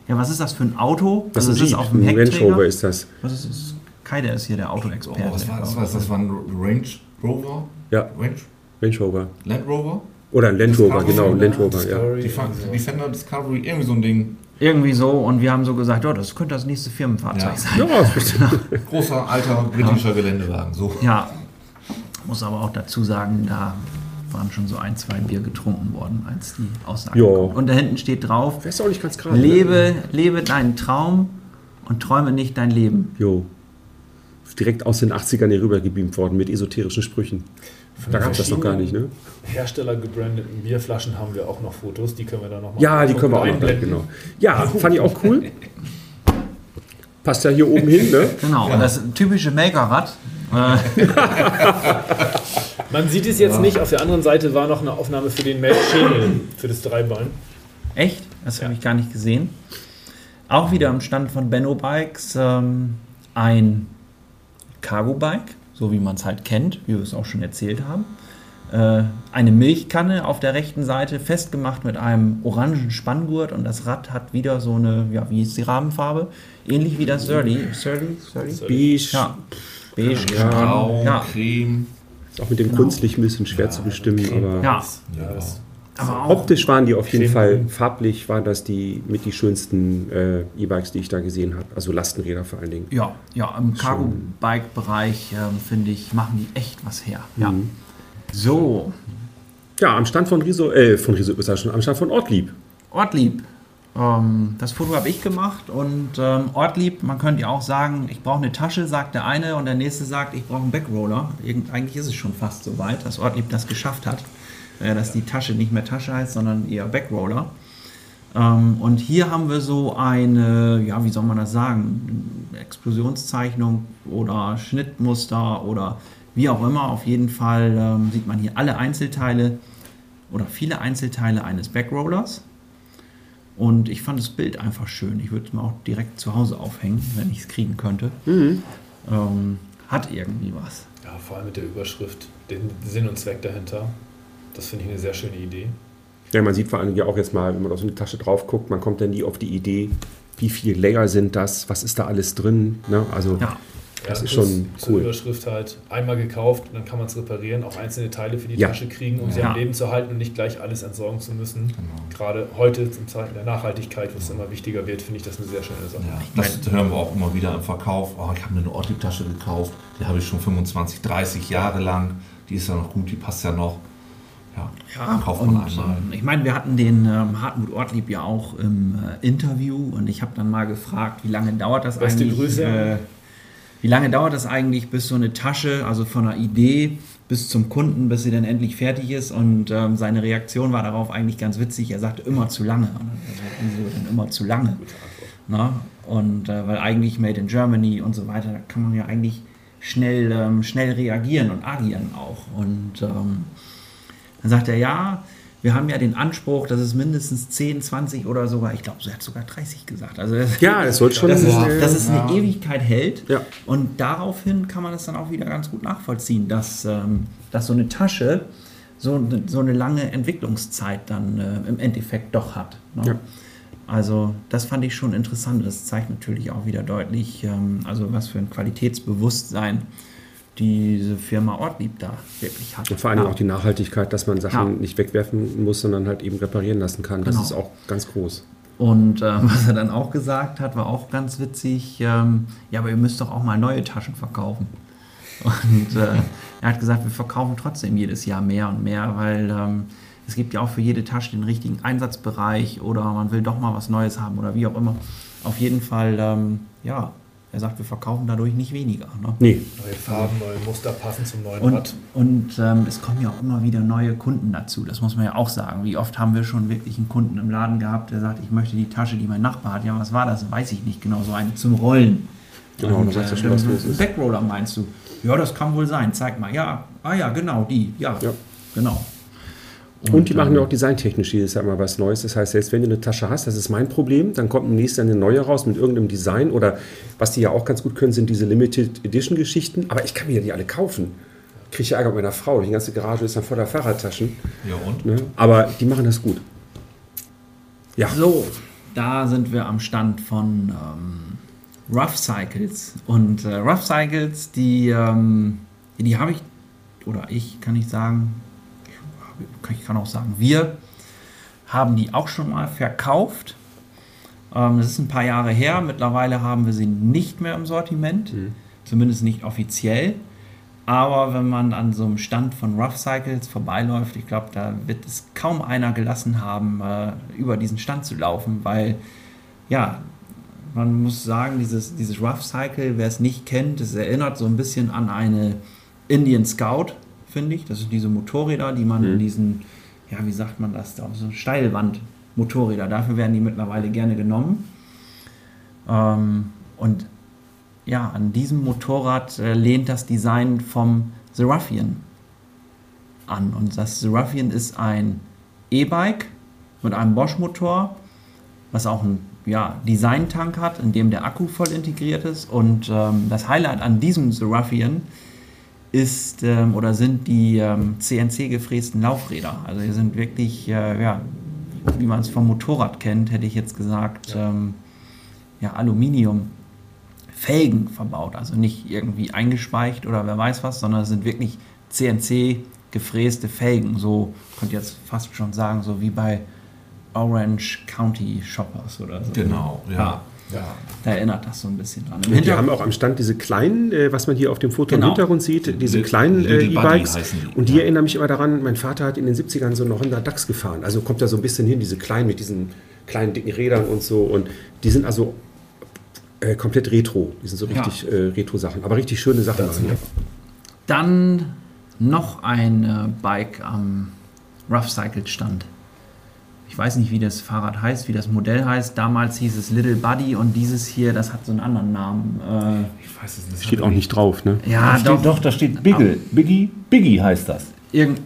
[0.08, 1.30] ja, was ist das für ein Auto?
[1.32, 1.78] Das Also ist es Jeep.
[1.78, 2.38] auf dem Ein Range.
[2.40, 3.06] Rover ist das.
[3.22, 3.71] Was ist das?
[4.12, 5.22] Kai, der ist hier der Oh, Autoexperte.
[5.32, 5.74] was war das?
[5.74, 6.82] Was, das war ein Range
[7.24, 7.64] Rover?
[7.90, 8.34] Ja, Range?
[8.82, 9.26] Range Rover.
[9.46, 10.02] Land Rover?
[10.32, 11.98] Oder ein Land Rover, Discovery genau, Land Rover, ja.
[12.16, 12.72] Discovery, also.
[12.72, 14.36] Defender Discovery, irgendwie so ein Ding.
[14.58, 17.56] Irgendwie so und wir haben so gesagt, ja, das könnte das nächste Firmenfahrzeug Ja.
[17.56, 17.88] sein.
[18.70, 20.74] Ja, Großer, alter britischer Geländewagen.
[20.74, 20.92] So.
[21.00, 21.30] Ja,
[22.26, 23.74] muss aber auch dazu sagen, da
[24.30, 27.24] waren schon so ein, zwei Bier getrunken worden, als die Aussage Ja.
[27.34, 27.56] kommt.
[27.56, 29.36] Und da hinten steht drauf, das ist auch nicht ganz gerade.
[29.38, 29.42] ne?
[29.42, 31.30] lebe, lebe deinen Traum
[31.88, 33.14] und träume nicht dein Leben.
[33.18, 33.46] Jo.
[34.58, 37.44] Direkt aus den 80ern hier rüber gebeamt worden mit esoterischen Sprüchen.
[38.10, 39.08] Da gab es das noch gar nicht, ne?
[39.44, 43.06] Hersteller gebrandeten Bierflaschen haben wir auch noch Fotos, die können wir da noch mal Ja,
[43.06, 44.04] die können wir auch noch genau.
[44.38, 45.44] Ja, fand ich auch cool.
[47.24, 48.28] Passt ja hier oben hin, ne?
[48.40, 50.12] Genau, und das typische Makerrad.
[52.90, 55.60] Man sieht es jetzt nicht, auf der anderen Seite war noch eine Aufnahme für den
[55.60, 57.28] Melkschemel, für das Dreibein.
[57.94, 58.22] echt?
[58.44, 59.50] Das habe ich gar nicht gesehen.
[60.48, 62.94] Auch wieder am Stand von Benno Bikes ähm,
[63.34, 63.86] ein
[64.82, 68.04] Cargo-Bike, so wie man es halt kennt, wie wir es auch schon erzählt haben.
[68.72, 74.12] Äh, eine Milchkanne auf der rechten Seite, festgemacht mit einem orangen Spanngurt und das Rad
[74.12, 76.28] hat wieder so eine, ja, wie ist die Rahmenfarbe?
[76.66, 77.68] Ähnlich wie das Surly.
[77.72, 78.16] Surly?
[78.20, 78.52] Surly?
[78.68, 79.08] Beige.
[79.12, 79.38] Ja.
[79.96, 80.34] Beige.
[80.34, 81.24] Grau, Ja.
[81.32, 81.86] Creme.
[82.32, 84.82] Ist auch mit dem kunstlich ein bisschen schwer zu bestimmen, aber Ja,
[85.18, 85.60] Ja, das
[85.98, 87.30] aber optisch waren die auf jeden.
[87.30, 91.66] Fall, farblich waren das die mit die schönsten äh, E-Bikes, die ich da gesehen habe.
[91.74, 92.86] Also Lastenräder vor allen Dingen.
[92.90, 97.20] Ja, ja, im Cargo-Bike-Bereich ähm, finde ich, machen die echt was her.
[97.36, 97.50] Ja.
[97.50, 97.70] Mhm.
[98.32, 98.92] So,
[99.80, 102.52] Ja, am Stand von Riso, äh, von Riso ist das schon, am Stand von Ortlieb.
[102.90, 103.42] Ortlieb.
[103.94, 108.22] Ähm, das Foto habe ich gemacht und ähm, Ortlieb, man könnte ja auch sagen, ich
[108.22, 111.30] brauche eine Tasche, sagt der eine und der nächste sagt, ich brauche einen Backroller.
[111.44, 114.18] Irgend, eigentlich ist es schon fast so weit, dass Ortlieb das geschafft hat,
[114.80, 117.50] äh, dass die Tasche nicht mehr Tasche heißt, sondern eher Backroller.
[118.34, 124.56] Ähm, und hier haben wir so eine, ja, wie soll man das sagen, Explosionszeichnung oder
[124.56, 125.98] Schnittmuster oder
[126.34, 126.90] wie auch immer.
[126.90, 129.58] Auf jeden Fall ähm, sieht man hier alle Einzelteile
[130.30, 132.42] oder viele Einzelteile eines Backrollers.
[133.56, 135.20] Und ich fand das Bild einfach schön.
[135.20, 138.10] Ich würde es mir auch direkt zu Hause aufhängen, wenn ich es kriegen könnte.
[139.10, 139.58] Ähm,
[139.88, 140.86] hat irgendwie was.
[141.04, 143.88] Ja, vor allem mit der Überschrift, den Sinn und Zweck dahinter.
[144.54, 145.66] Das finde ich eine sehr schöne Idee.
[146.32, 148.16] Ja, man sieht vor allem ja auch jetzt mal, wenn man auf so eine Tasche
[148.16, 149.90] drauf guckt, man kommt dann nie auf die Idee,
[150.38, 152.80] wie viele Layer sind das, was ist da alles drin.
[152.88, 153.04] Ne?
[153.12, 153.58] Also Ja.
[154.06, 155.00] das Ja, ist schon Zur cool.
[155.02, 158.68] Überschrift halt einmal gekauft, dann kann man es reparieren, auch einzelne Teile für die Ja.
[158.68, 159.50] Tasche kriegen, um sie Ja.
[159.50, 161.66] am Leben zu halten und nicht gleich alles entsorgen zu müssen.
[161.68, 161.78] Genau.
[162.16, 165.46] Gerade heute, zum Zeiten der Nachhaltigkeit, wo es immer wichtiger wird, finde ich das eine
[165.48, 166.02] sehr schöne Sache.
[166.08, 168.12] Ja, das hören wir auch immer wieder im Verkauf.
[168.18, 172.16] Oh, ich habe mir eine Ortlieb-Tasche gekauft, die habe ich schon 25, 30 Jahre lang.
[172.48, 173.78] Die ist ja noch gut, die passt ja noch.
[174.56, 175.96] Ja, Ja, und man einmal.
[175.96, 180.08] ähm, ich meine, wir hatten den ähm, Hartmut Ortlieb ja auch im äh, Interview und
[180.08, 182.38] ich habe dann mal gefragt, wie lange dauert das Beste eigentlich?
[182.38, 182.64] Grüße.
[182.64, 182.96] Äh,
[183.80, 187.68] wie lange dauert das eigentlich, bis so eine Tasche, also von einer Idee bis zum
[187.68, 189.32] Kunden, bis sie dann endlich fertig ist?
[189.32, 191.90] Und ähm, seine Reaktion war darauf eigentlich ganz witzig.
[191.90, 192.86] Er sagte immer zu lange.
[192.88, 193.42] Und dann, also,
[193.78, 194.76] wieso denn immer zu lange?
[195.48, 195.72] Na?
[196.06, 199.42] Und äh, weil eigentlich Made in Germany und so weiter, da kann man ja eigentlich
[199.80, 202.56] schnell, ähm, schnell reagieren und agieren auch.
[202.56, 203.44] Und ähm,
[204.42, 205.24] dann sagt er, ja,
[205.62, 209.12] wir haben ja den Anspruch, dass es mindestens 10, 20 oder sogar, ich glaube, er
[209.14, 210.18] hat sogar 30 gesagt.
[210.18, 211.28] Also das, Ja, das soll schon.
[211.28, 213.28] dass, es, dass es eine Ewigkeit hält.
[213.28, 213.42] Ja.
[213.66, 217.72] Und daraufhin kann man es dann auch wieder ganz gut nachvollziehen, dass, ähm, dass so
[217.74, 218.46] eine Tasche
[218.98, 222.76] so, eine- so eine lange Entwicklungszeit dann äh, im Endeffekt doch hat.
[222.96, 223.02] Ne?
[223.06, 223.14] Ja.
[223.86, 225.64] Also das fand ich schon interessant.
[225.66, 229.82] Das zeigt natürlich auch wieder deutlich, ähm, also was für ein Qualitätsbewusstsein
[230.58, 232.10] diese Firma Ortlieb da
[232.40, 232.90] wirklich hat.
[232.90, 233.26] Und vor allem Ja.
[233.28, 234.80] auch die Nachhaltigkeit, dass man Sachen Ja.
[234.80, 237.24] nicht wegwerfen muss, sondern halt eben reparieren lassen kann.
[237.24, 237.44] Das Genau.
[237.46, 238.44] ist auch ganz groß.
[238.78, 241.98] Und äh, was er dann auch gesagt hat, war auch ganz witzig.
[242.00, 244.66] Ähm, ja, aber ihr müsst doch auch mal neue Taschen verkaufen.
[245.44, 246.08] Und äh,
[246.60, 249.84] er hat gesagt, wir verkaufen trotzdem jedes Jahr mehr und mehr, weil ähm,
[250.28, 253.74] es gibt ja auch für jede Tasche den richtigen Einsatzbereich oder man will doch mal
[253.74, 254.94] was Neues haben oder wie auch immer.
[255.42, 257.10] Auf jeden Fall, ähm, ja,
[257.52, 259.06] er sagt, wir verkaufen dadurch nicht weniger.
[259.20, 259.34] Ne?
[259.38, 261.94] Nee, Neue Farben, neue Muster passen zum neuen Und, Rad.
[262.14, 264.84] und ähm, es kommen ja auch immer wieder neue Kunden dazu.
[264.84, 265.84] Das muss man ja auch sagen.
[265.84, 268.74] Wie oft haben wir schon wirklich einen Kunden im Laden gehabt, der sagt, ich möchte
[268.76, 269.84] die Tasche, die mein Nachbar hat.
[269.84, 270.50] Ja, was war das?
[270.50, 271.22] Weiß ich nicht genau.
[271.24, 272.26] So eine zum Rollen.
[272.78, 273.98] Genau, und, da weißt du äh, schon, was los ist.
[273.98, 274.86] Backroller meinst du?
[275.22, 276.12] Ja, das kann wohl sein.
[276.14, 276.52] Zeig mal.
[276.54, 277.92] Ja, ah ja, genau, die.
[277.98, 278.30] Ja, Ja.
[278.74, 278.98] genau.
[280.10, 282.22] Und, die machen ja auch designtechnisch jedes Jahr mal was Neues.
[282.22, 284.98] Das heißt, selbst wenn du eine Tasche hast, das ist mein Problem, dann kommt demnächst
[284.98, 286.78] eine neue raus mit irgendeinem Design oder
[287.18, 289.86] was die ja auch ganz gut können, sind diese Limited Edition Geschichten.
[289.88, 291.12] Aber ich kann mir ja die alle kaufen.
[291.70, 292.60] Kriege ich Ärger mit meiner Frau.
[292.60, 294.36] Die ganze Garage ist dann voller Fahrradtaschen.
[294.68, 295.06] Ja, und?
[295.06, 295.16] Ne?
[295.36, 296.40] Aber die machen das gut.
[297.96, 298.08] Ja.
[298.08, 298.44] So,
[298.94, 301.38] da sind wir am Stand von ähm,
[301.94, 302.94] Rough Cycles.
[303.06, 305.60] Und äh, Rough Cycles, die, ähm,
[305.98, 306.38] die habe ich,
[307.06, 308.34] oder ich kann ich sagen,
[309.70, 310.76] ich, kann auch sagen, wir
[311.68, 313.56] haben die auch schon mal verkauft.
[314.54, 315.80] Ähm, das ist ein paar Jahre her.
[315.80, 318.32] Mittlerweile haben wir sie nicht mehr im Sortiment,
[318.84, 320.16] zumindest nicht offiziell.
[320.84, 325.06] Aber wenn man an so einem Stand von Rough Cycles vorbeiläuft, ich glaube, da wird
[325.06, 328.96] es kaum einer gelassen haben, äh, über diesen Stand zu laufen, weil,
[329.68, 330.00] ja,
[330.74, 334.56] man muss sagen, dieses, dieses Rough Cycle, wer es nicht kennt, es erinnert so ein
[334.56, 335.56] bisschen an eine
[336.08, 336.94] Indian Scout,
[337.32, 337.64] finde ich.
[337.64, 339.62] Das sind diese Motorräder, die man in diesen,
[340.10, 344.68] ja, wie sagt man das, da, so Steilwand-Motorräder, dafür werden die mittlerweile gerne genommen.
[345.88, 347.06] Ähm, und
[347.84, 351.96] ja, an diesem Motorrad äh, lehnt das Design vom Seraphian
[353.26, 353.52] an.
[353.58, 355.20] Und das Seraphian ist ein
[355.70, 356.26] E-Bike
[356.82, 357.96] mit einem Bosch-Motor,
[358.70, 362.48] was auch einen ja, Design-Tank hat, in dem der Akku voll integriert ist.
[362.50, 365.31] Und ähm, das Highlight an diesem Seraphian ist
[366.42, 369.60] ähm, oder sind die ähm, CNC gefrästen Laufräder.
[369.64, 371.20] Also hier sind wirklich, äh, ja,
[371.98, 374.74] wie man es vom Motorrad kennt, hätte ich jetzt gesagt, ähm,
[375.60, 376.50] ja, Aluminium
[377.34, 382.60] Felgen verbaut, also nicht irgendwie eingespeicht oder wer weiß was, sondern es sind wirklich CNC
[382.92, 383.98] gefräste Felgen.
[383.98, 386.40] So könnt ihr jetzt fast schon sagen, so wie bei
[387.14, 389.32] Orange County Shoppers oder so.
[389.32, 390.22] Genau, ja.
[390.52, 392.14] Ja, da erinnert das so ein bisschen dran.
[392.14, 394.58] Im Und die Hintergrund- haben auch am Stand diese kleinen, äh, was man hier auf
[394.58, 395.06] dem Foto Genau.
[395.08, 397.16] im Hintergrund sieht, diese Little- kleinen äh, E-Bikes.
[397.54, 397.80] Und die ja.
[397.82, 400.84] erinnern mich immer daran, mein Vater hat in den 70ern so eine Honda DAX gefahren.
[400.84, 402.70] Also kommt da so ein bisschen hin, diese kleinen mit diesen
[403.06, 404.22] kleinen dicken Rädern und so.
[404.22, 404.48] Und
[404.84, 405.34] die sind also
[406.40, 407.32] äh, komplett retro.
[407.42, 407.82] Die sind so Ja.
[407.82, 408.84] richtig äh, Retro-Sachen.
[408.84, 409.64] Aber richtig schöne Sachen.
[410.86, 411.54] Dann
[411.98, 414.08] noch ein äh, Bike am
[414.70, 415.64] Rough Cycle Stand.
[416.72, 418.96] Ich weiß nicht, wie das Fahrrad heißt, wie das Modell heißt.
[418.96, 422.40] Damals hieß es Little Buddy und dieses hier, das hat so einen anderen Namen.
[422.40, 423.62] Äh, Ich weiß es nicht.
[423.62, 424.58] Steht auch nicht drauf, ne?
[424.64, 426.16] ja, da steht, doch, da steht Biggle.
[426.30, 427.66] Biggie, Biggie heißt das.
[427.92, 428.22] Irgend,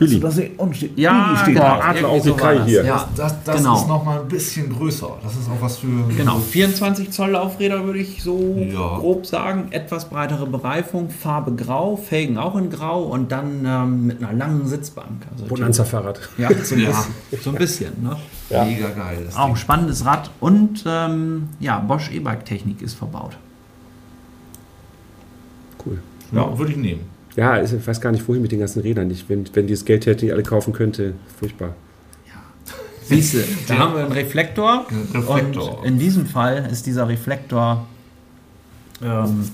[0.00, 0.18] Willi.
[0.18, 1.66] Das ist, und steht, Ja, Willi steht genau.
[1.78, 2.66] Adler auf so Kai das.
[2.66, 2.84] hier.
[2.84, 3.76] Ja, Das, das genau.
[3.76, 5.10] ist nochmal ein bisschen größer.
[5.22, 5.86] Das ist auch was für.
[6.16, 8.96] Genau, 24 Zoll Laufräder würde ich so Ja.
[8.98, 9.68] grob sagen.
[9.72, 14.66] Etwas breitere Bereifung, Farbe grau, Felgen auch in grau und dann ähm, mit einer langen
[14.66, 15.26] Sitzbank.
[15.32, 16.18] Also Bonanza-Fahrrad.
[16.38, 16.88] ja, so ein Ja.
[16.88, 17.40] bisschen.
[17.42, 18.16] So ein bisschen ne?
[18.48, 18.64] Ja.
[18.64, 19.18] Mega geil.
[19.26, 23.36] Das Auch ein spannendes Rad und ähm, ja, Bosch E-Bike-Technik ist verbaut.
[25.84, 25.98] Cool.
[26.32, 27.09] Ja, würde ich nehmen.
[27.40, 29.10] Ja, ich weiß gar nicht, wohin mit den ganzen Rädern.
[29.10, 31.74] Ich, wenn, wenn die das Geld hätten, die alle kaufen könnte, furchtbar.
[33.06, 34.84] Siehst du, da haben wir einen Reflektor.
[35.14, 35.78] Reflektor.
[35.78, 37.86] Und in diesem Fall ist dieser Reflektor,
[39.02, 39.48] ähm,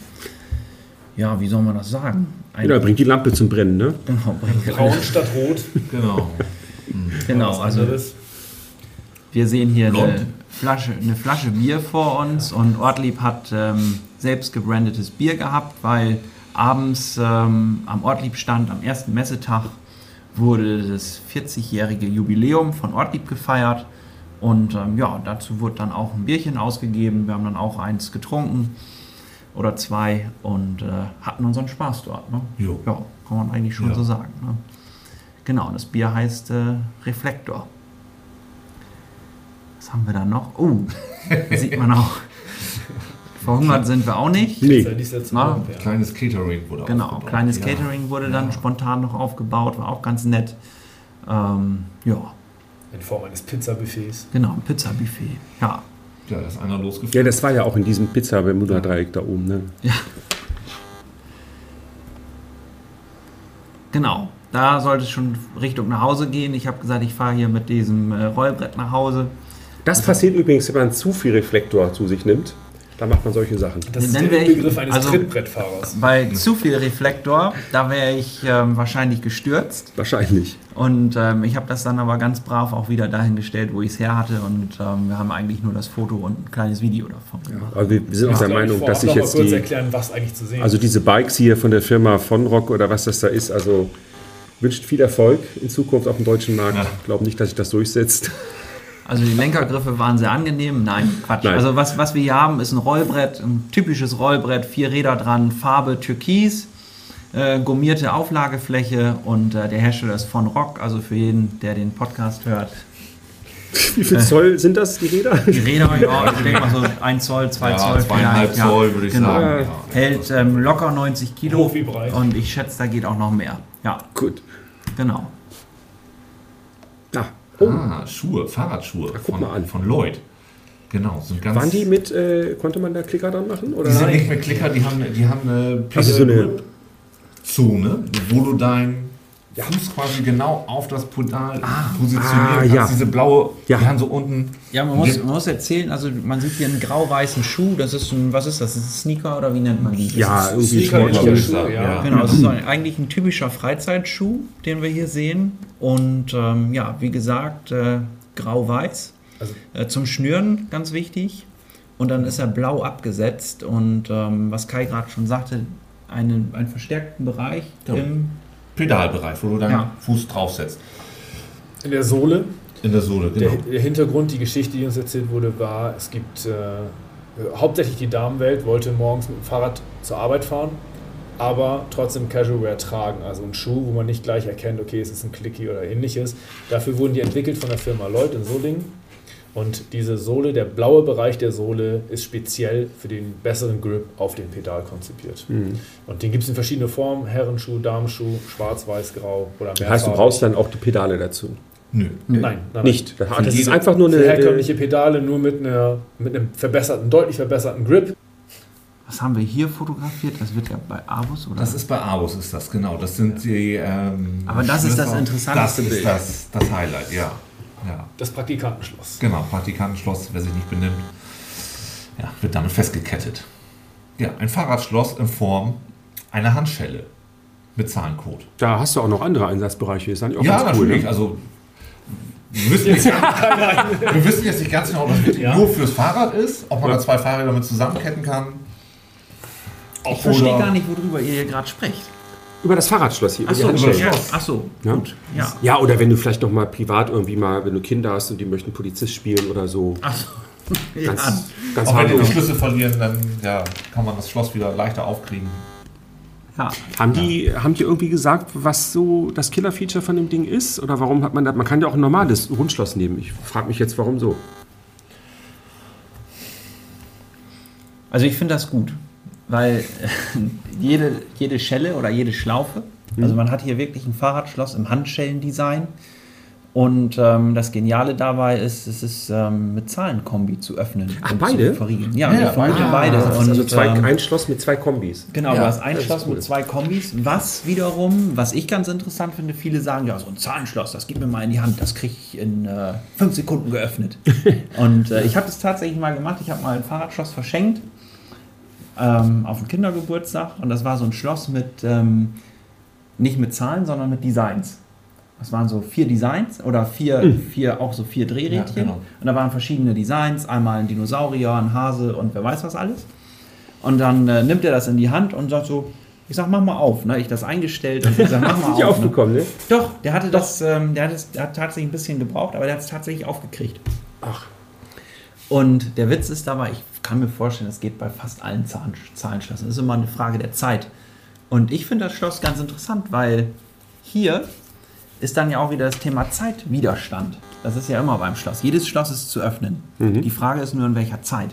[1.16, 2.26] ja, wie soll man das sagen?
[2.52, 3.94] Ein, Genau, bringt die Lampe zum Brennen, ne?
[4.04, 5.62] genau, bringt- Braun statt Rot.
[5.92, 6.30] Genau.
[7.28, 7.86] genau, Was also
[9.30, 10.26] wir sehen hier eine.
[10.48, 16.16] Flasche, eine Flasche Bier vor uns und Ortlieb hat ähm, selbst gebrandetes Bier gehabt, weil
[16.56, 19.64] abends ähm, am Ortlieb-Stand am ersten Messetag
[20.34, 23.86] wurde das 40-jährige Jubiläum von Ortlieb gefeiert
[24.40, 27.26] und ähm, ja, dazu wurde dann auch ein Bierchen ausgegeben.
[27.26, 28.76] Wir haben dann auch eins getrunken
[29.54, 30.86] oder zwei und äh,
[31.22, 32.30] hatten unseren Spaß dort.
[32.30, 32.40] Ne?
[32.58, 32.80] Jo.
[32.84, 33.94] Ja, kann man eigentlich schon Ja.
[33.94, 34.32] so sagen.
[34.42, 34.54] Ne?
[35.44, 37.66] Genau, das Bier heißt äh, Reflektor.
[39.78, 40.58] Was haben wir da noch?
[40.58, 40.80] Oh,
[41.56, 42.16] sieht man auch.
[43.46, 44.60] Verhungert sind wir auch nicht.
[44.60, 44.82] Nee.
[44.82, 45.78] Das ist jetzt Na, ja.
[45.78, 47.28] Kleines Catering wurde Genau, aufgebaut.
[47.28, 47.64] kleines Ja.
[47.64, 50.54] Catering wurde dann spontan noch aufgebaut, war auch ganz nett.
[51.28, 52.16] Ähm, ja,
[52.92, 54.26] In Form eines Pizzabuffets.
[54.32, 55.30] genau, ein Pizzabuffet.
[55.60, 55.82] Ja,
[56.28, 57.24] Ja, da ist einer Ja, losgefahren.
[57.24, 59.60] das war ja auch in diesem Pizza-Bermuda-Dreieck da oben, ne?
[63.92, 64.28] genau.
[64.52, 66.54] Da sollte es schon Richtung nach Hause gehen.
[66.54, 69.26] Ich habe gesagt, ich fahre hier mit diesem äh, Rollbrett nach Hause.
[69.84, 72.54] Das passiert übrigens, wenn man zu viel Reflektor zu sich nimmt.
[72.98, 73.80] Da macht man solche Sachen.
[73.92, 75.96] Das ist der ich- Begriff eines also- Trittbrettfahrers.
[76.00, 79.92] Bei zu viel Reflektor, da wäre ich ähm, wahrscheinlich gestürzt.
[79.96, 80.56] Wahrscheinlich.
[80.74, 83.98] Und ähm, ich habe das dann aber ganz brav auch wieder dahingestellt, wo ich es
[83.98, 84.40] her hatte.
[84.46, 87.72] Und ähm, wir haben eigentlich nur das Foto und ein kleines Video davon gemacht.
[87.74, 90.34] Aber wir wir sind auch der Meinung, dass mal jetzt kurz die, erklären, was eigentlich
[90.34, 93.28] zu sehen also diese Bikes hier von der Firma von Rock oder was das da
[93.28, 93.90] ist, also
[94.60, 96.76] wünscht viel Erfolg in Zukunft auf dem deutschen Markt.
[96.76, 96.86] Ja.
[97.00, 98.30] Ich glaube nicht, dass sich das durchsetzt.
[99.08, 100.82] Also die Lenkergriffe waren sehr angenehm.
[100.82, 101.44] Nein, Quatsch.
[101.44, 101.54] Nein.
[101.54, 105.52] Also was, was wir hier haben, ist ein Rollbrett, ein typisches Rollbrett, vier Räder dran,
[105.52, 106.66] Farbe Türkis,
[107.32, 110.80] äh, gummierte Auflagefläche und äh, der Hersteller ist von Rock.
[110.80, 112.70] Also für jeden, der den Podcast hört.
[113.94, 115.36] Wie viel Zoll sind das, die Räder?
[115.36, 118.00] Die Räder, ja, ich denke mal so 1 Zoll, 2 Ja, Zoll.
[118.00, 119.28] zweieinhalb vielleicht, Zoll, würde ich genau.
[119.28, 119.64] sagen.
[119.64, 119.94] Ja.
[119.94, 121.58] Hält ähm, locker 90 Kilo.
[121.58, 122.12] Hoch wie breit.
[122.12, 123.58] Und ich schätze, da geht auch noch mehr.
[123.84, 124.42] Ja, Gut.
[124.96, 125.26] genau.
[127.58, 127.68] Ah, oh.
[127.68, 129.64] Ah, Schuhe, Fahrradschuhe guck von, mal an.
[129.66, 130.18] von Lloyd.
[130.92, 131.56] Genau, sind ganz.
[131.56, 133.72] Waren die mit, äh, konnte man da Klicker dran machen?
[133.74, 133.90] Oder?
[133.90, 136.50] Die sind nicht mehr Klicker, die haben, die haben eine Also so eine-
[137.42, 138.56] Zone, wo du
[139.56, 141.60] deinen Fuß quasi genau auf das Pedal
[141.98, 142.74] positionieren ah, kannst.
[142.74, 142.86] ja.
[142.88, 143.78] Diese blaue, Ja.
[143.78, 144.50] die haben so unten.
[144.72, 148.12] Ja, man muss, man muss erzählen, also man sieht hier einen grau-weißen Schuh, das ist
[148.12, 148.74] ein, was ist das?
[148.74, 150.08] Das ist ein Sneaker oder wie nennt man die?
[150.08, 151.82] Ja, irgendwie Sneaker sagen, ja.
[151.82, 152.02] ja.
[152.02, 155.52] Genau, es ist ein, eigentlich ein typischer Freizeitschuh, den wir hier sehen.
[155.80, 157.98] Und ähm, ja, wie gesagt, äh,
[158.34, 159.12] grau-weiß.
[159.40, 161.46] Also- äh, zum Schnüren ganz wichtig.
[161.98, 163.62] Und dann ist er blau abgesetzt.
[163.62, 165.60] Und ähm, was Kai gerade schon sagte,
[166.08, 167.94] einen, einen verstärkten Bereich Ja.
[167.94, 168.28] im.
[168.76, 169.90] Pedalbereich, wo du deinen Ja.
[170.00, 170.78] Fuß draufsetzt.
[171.84, 172.44] In der Sohle.
[172.82, 173.62] In der Sohle, Der, genau.
[173.70, 176.50] der Hintergrund, die Geschichte, die uns erzählt wurde, war, es gibt äh,
[177.56, 180.70] hauptsächlich die Damenwelt, wollte morgens mit dem Fahrrad zur Arbeit fahren,
[181.38, 183.22] aber trotzdem Casual Wear tragen.
[183.24, 186.36] Also ein Schuh, wo man nicht gleich erkennt, okay, es ist ein Clicky oder ähnliches.
[186.70, 188.84] Dafür wurden die entwickelt von der Firma Lloyd in Solingen.
[189.56, 194.34] Und diese Sohle, der blaue Bereich der Sohle, ist speziell für den besseren Grip auf
[194.34, 195.46] dem Pedal konzipiert.
[195.48, 195.78] Mhm.
[196.06, 200.06] Und den gibt es in verschiedene Formen: Herrenschuh, Damenschuh, schwarz, weiß, grau oder Das heißt,
[200.08, 201.56] du brauchst dann auch die Pedale dazu.
[201.90, 202.04] Nö.
[202.28, 202.84] Nein, nein, nein.
[202.84, 203.18] Nicht.
[203.18, 204.18] Das, das ist einfach nur eine.
[204.18, 208.14] herkömmliche Pedale nur mit, einer, mit einem verbesserten, deutlich verbesserten Grip.
[209.06, 210.34] Was haben wir hier fotografiert?
[210.38, 211.60] Das wird ja bei Avus oder?
[211.60, 212.98] Das ist bei Abus, ist das, genau.
[212.98, 213.76] Das sind die.
[213.76, 215.92] Ähm, Aber das ist das interessanteste Das Bild.
[215.92, 217.32] ist das, das Highlight, ja.
[217.86, 218.06] Ja.
[218.16, 219.18] Das Praktikantenschloss.
[219.20, 220.96] Genau, Praktikantenschloss, wer sich nicht benimmt,
[222.18, 223.44] ja, wird damit festgekettet.
[224.18, 225.74] Ja, ein Fahrradschloss in Form
[226.30, 227.04] einer Handschelle
[227.76, 228.46] mit Zahlencode.
[228.56, 230.10] Da hast du auch noch andere Einsatzbereiche.
[230.12, 230.84] Ist eigentlich auch ja, ganz cool.
[230.86, 231.02] natürlich.
[231.02, 231.08] Ne?
[231.08, 231.36] Also,
[232.50, 233.04] wir wissen, jetzt,
[234.14, 235.54] wir wissen jetzt nicht ganz genau, ob das Ja.
[235.54, 238.54] nur fürs Fahrrad ist, ob man da zwei Fahrräder mit zusammenketten kann.
[240.10, 242.02] ich verstehe gar nicht, worüber ihr hier gerade sprecht.
[242.64, 243.44] Über das Fahrradschloss hier.
[243.44, 243.98] über die Achso, Handschelle.
[243.98, 244.10] ja.
[244.32, 244.94] Ach so, Ja.
[244.94, 245.14] gut.
[245.36, 245.52] Ja.
[245.62, 248.38] Ja, oder wenn du vielleicht noch mal privat irgendwie mal, wenn du Kinder hast und
[248.40, 249.94] die möchten Polizist spielen oder so.
[250.02, 250.26] Ach so.
[250.96, 251.12] Ja.
[251.12, 251.44] Ganz,
[251.76, 252.32] ganz Auch wenn die die.
[252.32, 253.62] Schlüssel verlieren, dann ja,
[253.94, 255.46] kann man das Schloss wieder leichter aufkriegen.
[256.58, 256.70] Ja.
[256.98, 260.80] Haben die, haben die irgendwie gesagt, was so das Killer-Feature von dem Ding ist?
[260.80, 263.18] Oder warum hat man da, man kann ja auch ein normales Rundschloss nehmen.
[263.20, 264.34] Ich frage mich jetzt, warum so?
[268.10, 268.92] Also ich finde das gut,
[269.48, 269.84] weil
[270.80, 272.82] jede, jede Schelle oder jede Schlaufe,
[273.20, 275.88] also man hat hier wirklich ein Fahrradschloss im Handschellendesign
[276.76, 281.16] und ähm, das Geniale dabei ist, es ist ähm, mit Zahlenkombi zu öffnen.
[281.22, 281.70] Ach, beide?
[281.70, 282.14] Zu verriegeln.
[282.14, 283.16] Ja, Ja, wir vermuten ah, beide.
[283.16, 285.26] Das ist Und, also zwei, ähm, ein Schloss mit zwei Kombis.
[285.32, 286.34] Genau, Ja, du hast ein Schloss cool.
[286.34, 287.14] mit zwei Kombis.
[287.16, 291.18] Was wiederum, was ich ganz interessant finde, viele sagen, ja, so ein Zahlenschloss, das gib
[291.18, 294.18] mir mal in die Hand, das kriege ich in äh, fünf Sekunden geöffnet.
[294.76, 296.40] Und äh, ich habe das tatsächlich mal gemacht.
[296.42, 297.80] Ich habe mal ein Fahrradschloss verschenkt
[298.98, 302.34] ähm, auf dem Kindergeburtstag und das war so ein Schloss mit, ähm,
[303.18, 304.78] nicht mit Zahlen, sondern mit Designs.
[305.38, 308.76] Das waren so vier Designs oder vier, vier auch so vier Drehrädchen.
[308.76, 309.00] Ja, genau.
[309.20, 313.04] Und da waren verschiedene Designs, einmal ein Dinosaurier, ein Hase und wer weiß was alles.
[313.82, 315.92] Und dann äh, nimmt er das in die Hand und sagt so,
[316.28, 317.04] ich sag, mach mal auf.
[317.04, 317.18] Ne?
[317.18, 318.78] Ich das eingestellt und ich sag, mach mal auf.
[318.78, 318.86] Ne?
[318.86, 319.42] aufgekommen, ne?
[319.68, 322.64] Doch, der hatte das, ähm, der hat, es, der hat tatsächlich ein bisschen gebraucht, aber
[322.64, 323.78] der hat es tatsächlich aufgekriegt.
[324.22, 324.46] Ach.
[325.48, 328.94] Und der Witz ist dabei, ich kann mir vorstellen, das geht bei fast allen Zahlen,
[329.14, 329.68] Zahlenschlössern.
[329.68, 330.88] Das ist immer eine Frage der Zeit.
[331.48, 333.48] Und ich finde das Schloss ganz interessant, weil
[334.02, 334.44] hier
[335.20, 337.38] ist dann ja auch wieder das Thema Zeitwiderstand.
[337.62, 338.62] Das ist ja immer beim Schloss.
[338.62, 339.82] Jedes Schloss ist zu öffnen.
[339.98, 341.50] Die Frage ist nur, in welcher Zeit.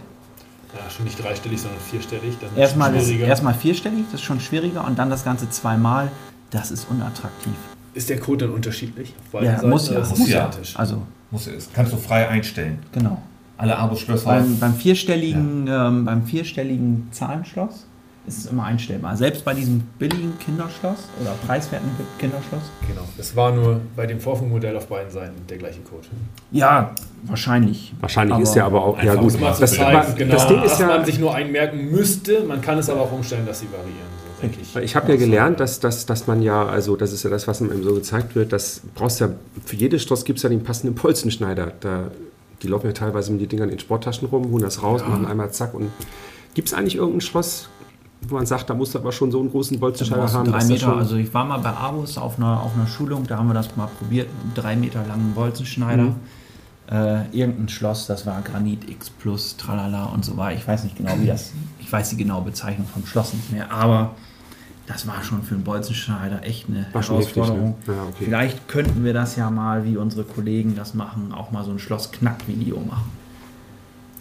[0.73, 2.35] Ja, schon nicht dreistellig, sondern vierstellig.
[2.41, 3.27] Das ist Erstmal, schon ist, schwieriger.
[3.27, 4.83] erstmal vierstellig, das ist schon schwieriger.
[4.85, 6.11] Und dann das Ganze zweimal,
[6.49, 7.53] das ist unattraktiv.
[7.93, 9.13] Ist der Code dann unterschiedlich?
[9.33, 9.99] Ja, Seiten, muss ja.
[9.99, 10.49] Muss ja.
[10.73, 11.69] Also, Muss es.
[11.73, 12.79] Kannst du frei einstellen.
[12.91, 13.21] genau.
[13.63, 14.25] Alle Abo-Schlösser.
[14.25, 17.85] Beim, beim, vierstelligen, ähm, beim vierstelligen Zahlenschloss
[18.25, 19.17] ist es immer einstellbar.
[19.17, 22.63] Selbst bei diesem billigen Kinderschloss oder preiswerten Kinderschloss.
[22.87, 23.01] Genau.
[23.17, 26.07] Es war nur bei dem Vorfunkmodell auf beiden Seiten der gleiche Code.
[26.51, 27.93] Ja, wahrscheinlich.
[27.99, 29.33] Wahrscheinlich ist ja aber auch, ja gut.
[29.41, 32.43] Das, zeigen, aber, genau, das Ding ist dass ja, man sich nur einmerken müsste.
[32.43, 34.23] Man kann es aber auch umstellen, dass sie variieren.
[34.61, 34.75] Ich.
[34.75, 37.61] Ich habe ja gelernt, dass, dass, dass man ja, also das ist ja das, was
[37.61, 39.29] einem so gezeigt wird, das brauchst ja,
[39.63, 41.71] für jedes Schloss gibt es ja den passenden Bolzenschneider.
[41.79, 42.11] Da,
[42.63, 45.51] die laufen ja teilweise mit den Dingern in Sporttaschen rum, holen das raus, machen einmal
[45.51, 45.91] zack und
[46.53, 47.69] gibt es eigentlich irgendein Schloss,
[48.27, 50.51] wo man sagt, da musst du aber schon so einen großen du haben?
[50.51, 50.95] drei Meter.
[50.95, 53.75] Also ich war mal bei Abus auf einer, auf einer Schulung, da haben wir das
[53.75, 56.03] mal probiert, einen drei Meter langen Bolzenschneider.
[56.03, 56.15] Mhm.
[56.89, 60.59] Äh, irgendein Schloss, das war Granit X Plus, tralala und so weiter.
[60.59, 63.71] Ich weiß nicht genau, wie das, ich weiß die genaue Bezeichnung vom Schloss nicht mehr,
[63.71, 64.11] aber
[64.87, 67.75] das war schon für einen Bolzenschneider echt eine War schon heftig, Herausforderung.
[67.87, 67.93] ne?
[67.93, 68.25] Ja, okay.
[68.25, 71.79] Vielleicht könnten wir das ja mal, wie unsere Kollegen das machen, auch mal so ein
[71.79, 73.11] Schloss-Knack-Video machen.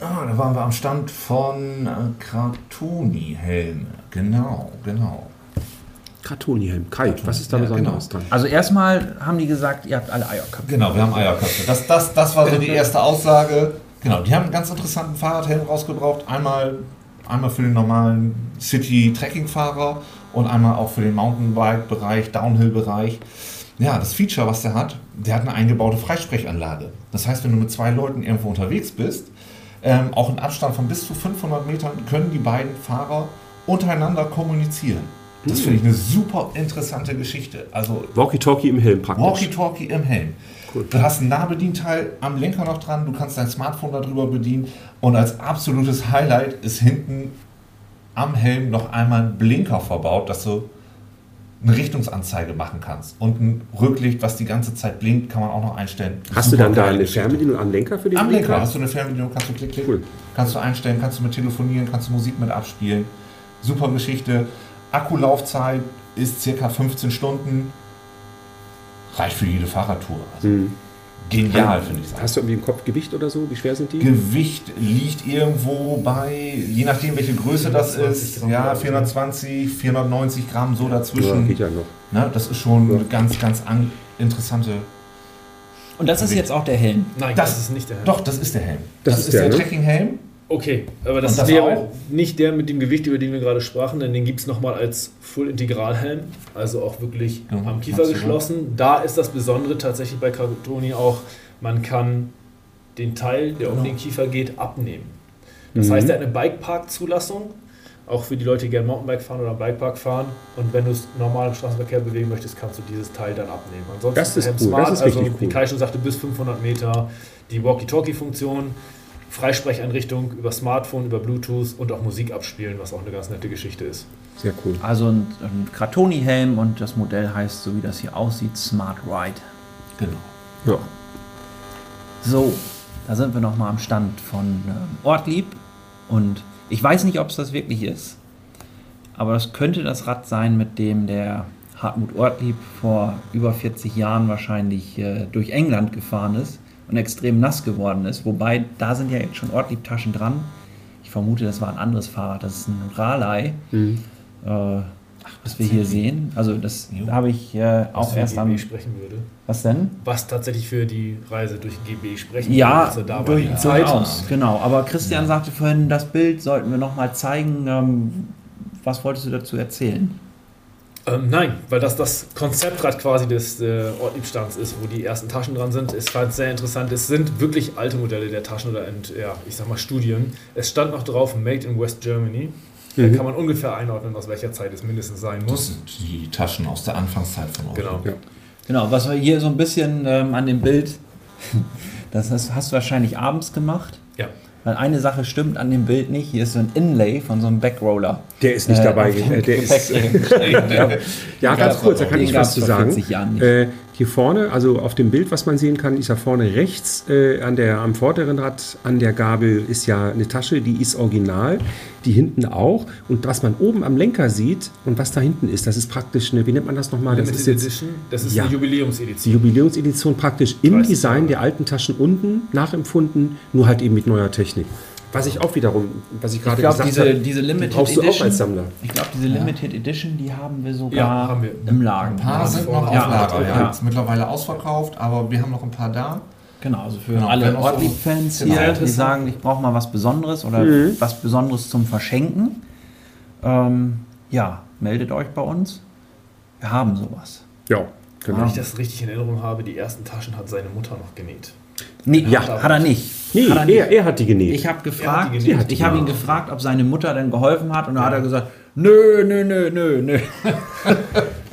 [0.00, 3.86] Ah, da waren wir am Stand von äh, Kratuni-Helme.
[4.10, 5.26] Genau, genau.
[6.22, 6.90] Kratoni-Helm.
[6.90, 8.20] Kai, was ist da Ja, Besonderes genau.
[8.22, 8.26] dran?
[8.30, 10.66] Also erstmal haben die gesagt, ihr habt alle Eierköpfe.
[10.68, 11.66] Genau, wir haben Eierköpfe.
[11.66, 13.72] Das, das, das war so die erste Aussage.
[14.02, 16.26] Genau, die haben einen ganz interessanten Fahrradhelm rausgebraucht.
[16.28, 16.78] Einmal,
[17.28, 20.00] einmal für den normalen City-Trekking-Fahrer
[20.32, 23.20] und einmal auch für den Mountainbike-Bereich, Downhill-Bereich.
[23.78, 26.90] Ja, das Feature, was der hat, der hat eine eingebaute Freisprechanlage.
[27.10, 29.28] Das heißt, wenn du mit zwei Leuten irgendwo unterwegs bist,
[29.82, 33.28] ähm, auch in Abstand von bis zu 500 Metern, können die beiden Fahrer
[33.66, 35.02] untereinander kommunizieren.
[35.44, 37.66] Das finde ich eine super interessante Geschichte.
[37.72, 39.24] Also Walkie-Talkie im Helm praktisch.
[39.24, 40.34] Walkie-Talkie im Helm.
[40.88, 44.68] Du hast ein Nahbedienteil am Lenker noch dran, du kannst dein Smartphone darüber bedienen
[45.00, 47.32] und als absolutes Highlight ist hinten
[48.14, 50.68] am Helm noch einmal ein Blinker verbaut, dass du
[51.64, 53.14] eine Richtungsanzeige machen kannst.
[53.20, 56.20] Und ein Rücklicht, was die ganze Zeit blinkt, kann man auch noch einstellen.
[56.34, 57.20] Hast du Super dann da eine Geschichte.
[57.20, 59.86] Fernbedienung am Lenker für den Am Lenker hast du eine Fernbedienung, kannst du klick, klick,
[59.88, 60.02] Cool.
[60.34, 63.04] kannst du einstellen, kannst du mit telefonieren, kannst du Musik mit abspielen.
[63.62, 64.46] Super Geschichte.
[64.90, 65.80] Akkulaufzeit
[66.16, 67.72] ist circa 15 Stunden.
[69.16, 70.18] Reicht für jede Fahrradtour.
[70.34, 70.72] Also Hm.
[71.32, 72.20] Genial, finde ich.
[72.22, 73.50] Hast du irgendwie im Kopf Gewicht oder so?
[73.50, 73.98] Wie schwer sind die?
[73.98, 78.80] Gewicht liegt irgendwo bei, je nachdem welche Größe das 420 ist, Gramm, ja, glaub ich,
[78.82, 81.48] 420, 490 Gramm, so ja, dazwischen.
[81.48, 81.84] geht ja noch.
[82.12, 82.96] Ne, das ist schon Ja.
[82.96, 84.70] eine ganz, ganz an, interessante.
[85.98, 87.06] Und das ist jetzt auch der Helm.
[87.18, 88.06] Nein, Das- das, ist nicht der Helm.
[88.06, 88.78] Doch, das ist der Helm.
[89.04, 89.56] Das Das, ist ist, der, der, ne?
[89.56, 90.18] Trekking-Helm.
[90.54, 91.88] Okay, aber das, das wäre auch?
[92.10, 94.74] nicht der mit dem Gewicht, über den wir gerade sprachen, denn den gibt es nochmal
[94.74, 96.20] als Full-Integral-Helm,
[96.54, 98.74] also auch wirklich Ja, am Kiefer geschlossen.
[98.76, 101.18] Da ist das Besondere tatsächlich bei Cartoni auch,
[101.62, 102.34] man kann
[102.98, 103.86] den Teil, der um Genau.
[103.88, 105.04] den Kiefer geht, abnehmen.
[105.74, 105.92] Das Mhm.
[105.92, 107.54] heißt, er hat eine Bikepark-Zulassung,
[108.06, 110.26] auch für die Leute, die gerne Mountainbike fahren oder Bikepark fahren.
[110.56, 113.84] Und wenn du es normal im Straßenverkehr bewegen möchtest, kannst du dieses Teil dann abnehmen.
[113.94, 115.46] Ansonsten Das ist der Helm cool, das ist also wie.
[115.48, 117.08] Kai schon sagte, bis 500 Meter
[117.50, 118.74] die Walkie-Talkie-Funktion,
[119.32, 123.86] Freisprecheinrichtung über Smartphone, über Bluetooth und auch Musik abspielen, was auch eine ganz nette Geschichte
[123.86, 124.06] ist.
[124.36, 124.74] Sehr cool.
[124.82, 129.40] Also ein, ein Kratoni-Helm und das Modell heißt, so wie das hier aussieht, Smart Ride.
[129.96, 130.18] Genau.
[130.66, 130.78] Ja.
[132.22, 132.52] So,
[133.08, 135.46] da sind wir nochmal am Stand von ähm, Ortlieb.
[136.10, 138.18] Und ich weiß nicht, ob es das wirklich ist.
[139.16, 141.46] aber das könnte das Rad sein, mit dem der
[141.78, 146.58] Hartmut Ortlieb vor über 40 Jahren wahrscheinlich äh, durch England gefahren ist
[146.88, 148.24] und extrem nass geworden ist.
[148.24, 150.40] Wobei, da sind ja jetzt schon Ortlieb-Taschen dran.
[151.04, 152.42] Ich vermute, das war ein anderes Fahrrad.
[152.42, 153.98] Das ist ein Raleigh, Mhm.
[154.44, 154.48] äh,
[155.44, 156.32] was wir hier sehen.
[156.34, 158.56] Also das habe ich äh, auch erst am...
[158.58, 159.16] sprechen würde.
[159.46, 159.90] Was denn?
[160.04, 162.86] Was tatsächlich für die Reise durch GB sprechen Ja, würde.
[162.88, 163.82] Also da durch, die Zeit.
[163.82, 164.58] durchaus, genau.
[164.60, 167.66] Aber Christian sagte vorhin, das Bild sollten wir noch mal zeigen.
[167.68, 168.12] Ähm,
[168.84, 170.10] was wolltest du dazu erzählen?
[171.04, 175.54] Ähm, nein, weil das das Konzeptrad quasi des äh, Ortliebstands ist, wo die ersten Taschen
[175.54, 175.92] dran sind.
[175.94, 176.92] Es war sehr interessant.
[176.92, 180.32] Es sind wirklich alte Modelle der Taschen oder ent, ja, ich sag mal Studien.
[180.54, 182.50] Es stand noch drauf Made in West Germany.
[182.96, 183.16] Da Mhm.
[183.16, 185.66] kann man ungefähr einordnen, aus welcher Zeit es mindestens sein Das muss.
[185.68, 187.74] sind die Taschen aus der Anfangszeit von euch.
[187.74, 188.00] Genau.
[188.04, 188.12] Ja.
[188.68, 190.92] Genau, was wir hier so ein bisschen ähm, an dem Bild,
[192.12, 193.98] das hast, hast du wahrscheinlich abends gemacht.
[194.18, 194.28] Ja.
[194.64, 196.30] Weil eine Sache stimmt an dem Bild nicht.
[196.30, 198.20] Hier ist so ein Inlay von so einem Backroller.
[198.42, 199.10] Der ist nicht Äh, dabei.
[199.10, 199.92] Der ist,
[201.40, 202.92] ja, ganz kurz, da kann ich was zu sagen.
[202.92, 203.42] 40 Jahren nicht.
[203.42, 207.04] Äh, hier vorne, also auf dem Bild, was man sehen kann, ist ja vorne rechts
[207.10, 210.94] äh, an der, am vorderen Rad an der Gabel ist ja eine Tasche, die ist
[210.96, 211.58] original,
[212.06, 212.86] die hinten auch.
[213.08, 216.32] Und was man oben am Lenker sieht und was da hinten ist, das ist praktisch
[216.32, 217.16] eine, wie nennt man das nochmal?
[217.16, 218.44] Das Limited ist jetzt Edition, das ist Ja.
[218.44, 219.34] eine die Jubiläumsedition.
[219.34, 224.30] Jubiläumsedition praktisch im 30 Design der alten Taschen unten nachempfunden, nur halt eben mit neuer
[224.30, 224.66] Technik.
[225.12, 227.72] Was ich auch wiederum, was ich Ich gerade glaube, gesagt diese, habe, diese die Limited
[227.74, 228.64] brauchst du auch als Sammler.
[228.82, 231.50] Ich glaube, diese Limited Edition, die haben wir sogar Ja, haben wir.
[231.66, 232.12] im Laden.
[232.12, 233.60] Ein paar Ja, sind noch auf ja, Lager, ja.
[233.60, 233.70] ja.
[233.70, 236.20] Ist mittlerweile ausverkauft, aber wir haben noch ein paar da.
[236.62, 238.54] Genau, also für Genau, alle so- Ortlieb-Fans Genau.
[238.54, 240.96] hier, die sagen, ich brauche mal was Besonderes oder Mhm.
[240.98, 242.62] was Besonderes zum Verschenken.
[243.42, 244.00] Ähm,
[244.30, 245.80] ja, meldet euch bei uns.
[246.60, 247.42] Wir haben sowas.
[247.68, 247.84] Ja,
[248.24, 248.38] genau.
[248.38, 251.52] Wenn ich das richtig in Erinnerung habe, die ersten Taschen hat seine Mutter noch genäht.
[252.04, 252.62] Nee, Ja.
[252.62, 253.34] hat er nicht.
[253.34, 253.76] Nee, hat er nicht.
[253.78, 254.54] er, er hat die genäht.
[254.54, 255.72] Ich habe Er hat gefragt, genäht.
[255.72, 258.48] ich habe ihn gefragt, ob seine Mutter denn geholfen hat und da hat er gesagt,
[258.74, 260.18] nö, nö, nö, nö, nö.